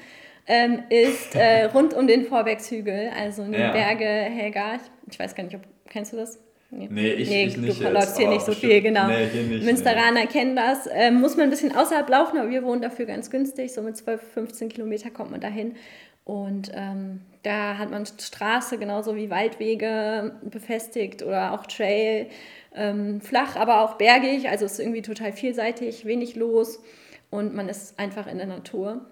ähm, 0.46 0.82
ist 0.88 1.34
äh, 1.34 1.64
rund 1.74 1.94
um 1.94 2.06
den 2.06 2.26
Vorbergshügel, 2.26 3.10
also 3.18 3.42
in 3.42 3.52
den 3.52 3.60
ja. 3.60 3.72
Berge 3.72 4.04
Helga. 4.04 4.74
Ich, 4.74 5.12
ich, 5.12 5.18
weiß 5.18 5.34
gar 5.34 5.44
nicht, 5.44 5.56
ob, 5.56 5.62
kennst 5.88 6.12
du 6.12 6.16
das? 6.16 6.38
Nee, 6.70 6.88
nee 6.90 7.12
ich, 7.12 7.28
nee, 7.28 7.44
ich 7.46 7.56
nicht. 7.56 7.80
Du 7.80 7.88
läufst 7.88 8.18
hier 8.18 8.28
nicht 8.28 8.44
so 8.44 8.52
viel, 8.52 8.80
genau. 8.80 9.06
Nee, 9.06 9.28
hier 9.32 9.42
nicht, 9.44 9.64
Münsteraner 9.64 10.22
nee. 10.22 10.26
kennen 10.26 10.56
das. 10.56 10.88
Ähm, 10.92 11.20
muss 11.20 11.36
man 11.36 11.44
ein 11.44 11.50
bisschen 11.50 11.74
außerhalb 11.74 12.08
laufen, 12.08 12.38
aber 12.38 12.50
wir 12.50 12.64
wohnen 12.64 12.82
dafür 12.82 13.06
ganz 13.06 13.30
günstig. 13.30 13.72
So 13.72 13.82
mit 13.82 13.96
12, 13.96 14.20
15 14.34 14.68
Kilometer 14.70 15.10
kommt 15.10 15.30
man 15.30 15.40
dahin. 15.40 15.76
Und 16.24 16.72
ähm, 16.74 17.20
da 17.42 17.78
hat 17.78 17.90
man 17.90 18.06
Straße 18.06 18.78
genauso 18.78 19.14
wie 19.14 19.30
Waldwege 19.30 20.32
befestigt 20.42 21.22
oder 21.22 21.52
auch 21.52 21.66
Trail. 21.66 22.28
Ähm, 22.74 23.20
flach, 23.20 23.56
aber 23.56 23.82
auch 23.82 23.94
bergig. 23.94 24.48
Also 24.48 24.64
es 24.64 24.72
ist 24.72 24.80
irgendwie 24.80 25.02
total 25.02 25.32
vielseitig, 25.32 26.06
wenig 26.06 26.34
los. 26.34 26.82
Und 27.30 27.54
man 27.54 27.68
ist 27.68 27.98
einfach 27.98 28.26
in 28.26 28.38
der 28.38 28.46
Natur. 28.46 29.04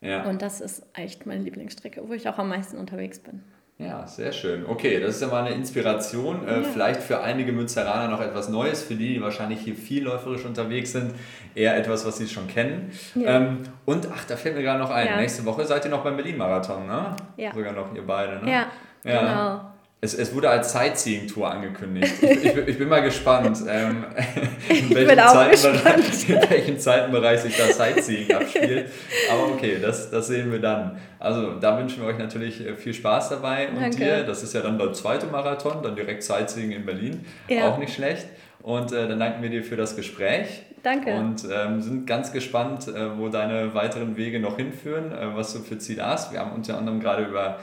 Ja. 0.00 0.24
Und 0.24 0.42
das 0.42 0.60
ist 0.60 0.82
echt 0.94 1.26
meine 1.26 1.42
Lieblingsstrecke, 1.42 2.02
wo 2.06 2.12
ich 2.12 2.28
auch 2.28 2.38
am 2.38 2.48
meisten 2.48 2.76
unterwegs 2.76 3.18
bin. 3.18 3.42
Ja, 3.78 4.08
sehr 4.08 4.32
schön. 4.32 4.66
Okay, 4.66 4.98
das 4.98 5.16
ist 5.16 5.22
ja 5.22 5.28
mal 5.28 5.44
eine 5.44 5.54
Inspiration. 5.54 6.46
Äh, 6.48 6.56
ja. 6.56 6.62
Vielleicht 6.64 7.00
für 7.00 7.20
einige 7.20 7.52
Münzeraner 7.52 8.08
noch 8.08 8.20
etwas 8.20 8.48
Neues, 8.48 8.82
für 8.82 8.96
die, 8.96 9.14
die 9.14 9.22
wahrscheinlich 9.22 9.60
hier 9.60 9.76
viel 9.76 10.02
läuferisch 10.02 10.44
unterwegs 10.44 10.92
sind, 10.92 11.14
eher 11.54 11.76
etwas, 11.76 12.04
was 12.04 12.18
sie 12.18 12.26
schon 12.26 12.48
kennen. 12.48 12.90
Ja. 13.14 13.36
Ähm, 13.36 13.60
und 13.84 14.08
ach, 14.12 14.24
da 14.24 14.36
fällt 14.36 14.56
mir 14.56 14.62
gerade 14.62 14.80
noch 14.80 14.90
ein, 14.90 15.06
ja. 15.06 15.16
nächste 15.16 15.44
Woche 15.44 15.64
seid 15.64 15.84
ihr 15.84 15.92
noch 15.92 16.02
beim 16.02 16.16
Berlin-Marathon, 16.16 16.88
ne? 16.88 17.14
Ja. 17.36 17.54
Sogar 17.54 17.72
noch 17.72 17.94
ihr 17.94 18.04
beide, 18.04 18.44
ne? 18.44 18.50
Ja, 18.50 18.66
ja. 19.04 19.20
genau. 19.20 19.60
Es, 20.00 20.14
es 20.14 20.32
wurde 20.32 20.48
als 20.48 20.70
Sightseeing-Tour 20.72 21.50
angekündigt. 21.50 22.22
Ich, 22.22 22.44
ich, 22.44 22.56
ich, 22.68 22.78
bin 22.78 22.88
mal 22.88 23.02
gespannt, 23.02 23.58
ähm, 23.68 24.04
in, 24.68 24.94
welchem 24.94 25.50
gespannt. 25.50 26.28
in, 26.28 26.50
welchem 26.50 26.78
Zeitenbereich 26.78 27.40
sich 27.40 27.56
das 27.56 27.76
Sightseeing 27.76 28.32
abspielt. 28.32 28.90
Aber 29.28 29.48
okay, 29.48 29.78
das, 29.82 30.08
das 30.08 30.28
sehen 30.28 30.52
wir 30.52 30.60
dann. 30.60 31.00
Also 31.18 31.54
da 31.54 31.76
wünschen 31.78 32.02
wir 32.02 32.10
euch 32.10 32.18
natürlich 32.18 32.64
äh, 32.64 32.76
viel 32.76 32.94
Spaß 32.94 33.30
dabei 33.30 33.70
und 33.70 33.80
Danke. 33.80 33.96
dir. 33.96 34.22
Das 34.22 34.44
ist 34.44 34.54
ja 34.54 34.60
dann 34.60 34.78
der 34.78 34.92
zweite 34.92 35.26
Marathon, 35.26 35.82
dann 35.82 35.96
direkt 35.96 36.22
Sightseeing 36.22 36.70
in 36.70 36.86
Berlin. 36.86 37.24
Ja. 37.48 37.68
Auch 37.68 37.78
nicht 37.78 37.92
schlecht. 37.92 38.26
Und 38.62 38.92
äh, 38.92 39.08
dann 39.08 39.18
danken 39.18 39.42
wir 39.42 39.50
dir 39.50 39.64
für 39.64 39.76
das 39.76 39.96
Gespräch. 39.96 40.62
Danke. 40.84 41.12
Und 41.14 41.44
ähm, 41.52 41.82
sind 41.82 42.06
ganz 42.06 42.32
gespannt, 42.32 42.86
äh, 42.86 43.18
wo 43.18 43.28
deine 43.30 43.74
weiteren 43.74 44.16
Wege 44.16 44.38
noch 44.38 44.58
hinführen, 44.58 45.10
äh, 45.10 45.34
was 45.34 45.52
du 45.52 45.58
für 45.58 45.78
Ziele 45.78 46.06
hast. 46.06 46.32
Wir 46.32 46.38
haben 46.38 46.52
unter 46.52 46.78
anderem 46.78 47.00
gerade 47.00 47.24
über 47.24 47.58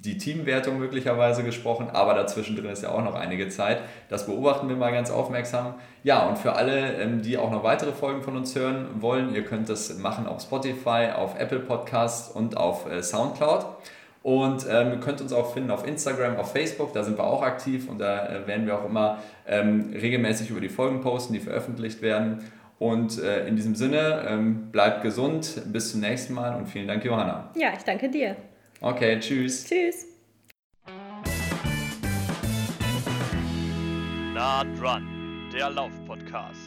die 0.00 0.18
Teamwertung 0.18 0.78
möglicherweise 0.78 1.44
gesprochen, 1.44 1.88
aber 1.92 2.14
dazwischen 2.14 2.56
drin 2.56 2.70
ist 2.70 2.82
ja 2.82 2.90
auch 2.90 3.02
noch 3.02 3.14
einige 3.14 3.48
Zeit. 3.48 3.80
Das 4.08 4.26
beobachten 4.26 4.68
wir 4.68 4.76
mal 4.76 4.92
ganz 4.92 5.10
aufmerksam. 5.10 5.74
Ja, 6.02 6.26
und 6.26 6.38
für 6.38 6.54
alle, 6.54 6.94
ähm, 6.94 7.22
die 7.22 7.38
auch 7.38 7.50
noch 7.50 7.62
weitere 7.62 7.92
Folgen 7.92 8.22
von 8.22 8.36
uns 8.36 8.54
hören 8.54 8.86
wollen, 9.00 9.34
ihr 9.34 9.44
könnt 9.44 9.68
das 9.68 9.98
machen 9.98 10.26
auf 10.26 10.40
Spotify, 10.40 11.10
auf 11.14 11.38
Apple 11.38 11.60
Podcasts 11.60 12.30
und 12.30 12.56
auf 12.56 12.90
äh, 12.90 13.02
Soundcloud. 13.02 13.66
Und 14.22 14.66
ähm, 14.70 14.92
ihr 14.92 15.00
könnt 15.00 15.20
uns 15.20 15.34
auch 15.34 15.52
finden 15.52 15.70
auf 15.70 15.86
Instagram, 15.86 16.36
auf 16.36 16.52
Facebook, 16.52 16.94
da 16.94 17.04
sind 17.04 17.18
wir 17.18 17.24
auch 17.24 17.42
aktiv 17.42 17.90
und 17.90 17.98
da 17.98 18.26
äh, 18.26 18.46
werden 18.46 18.66
wir 18.66 18.78
auch 18.78 18.86
immer 18.86 19.18
ähm, 19.46 19.92
regelmäßig 19.92 20.48
über 20.48 20.62
die 20.62 20.70
Folgen 20.70 21.02
posten, 21.02 21.34
die 21.34 21.40
veröffentlicht 21.40 22.00
werden. 22.00 22.38
Und 22.78 23.22
äh, 23.22 23.46
in 23.46 23.56
diesem 23.56 23.74
Sinne, 23.74 24.24
ähm, 24.26 24.70
bleibt 24.72 25.02
gesund, 25.02 25.62
bis 25.72 25.92
zum 25.92 26.00
nächsten 26.00 26.34
Mal 26.34 26.56
und 26.56 26.68
vielen 26.68 26.88
Dank, 26.88 27.04
Johanna. 27.04 27.50
Ja, 27.54 27.68
ich 27.76 27.84
danke 27.84 28.08
dir. 28.08 28.36
Okay, 28.84 29.18
tschüss. 29.18 29.64
Tschüss. 29.64 30.06
Nah 34.34 34.62
dran, 34.78 35.48
der 35.54 35.70
Lauf-Podcast. 35.70 36.63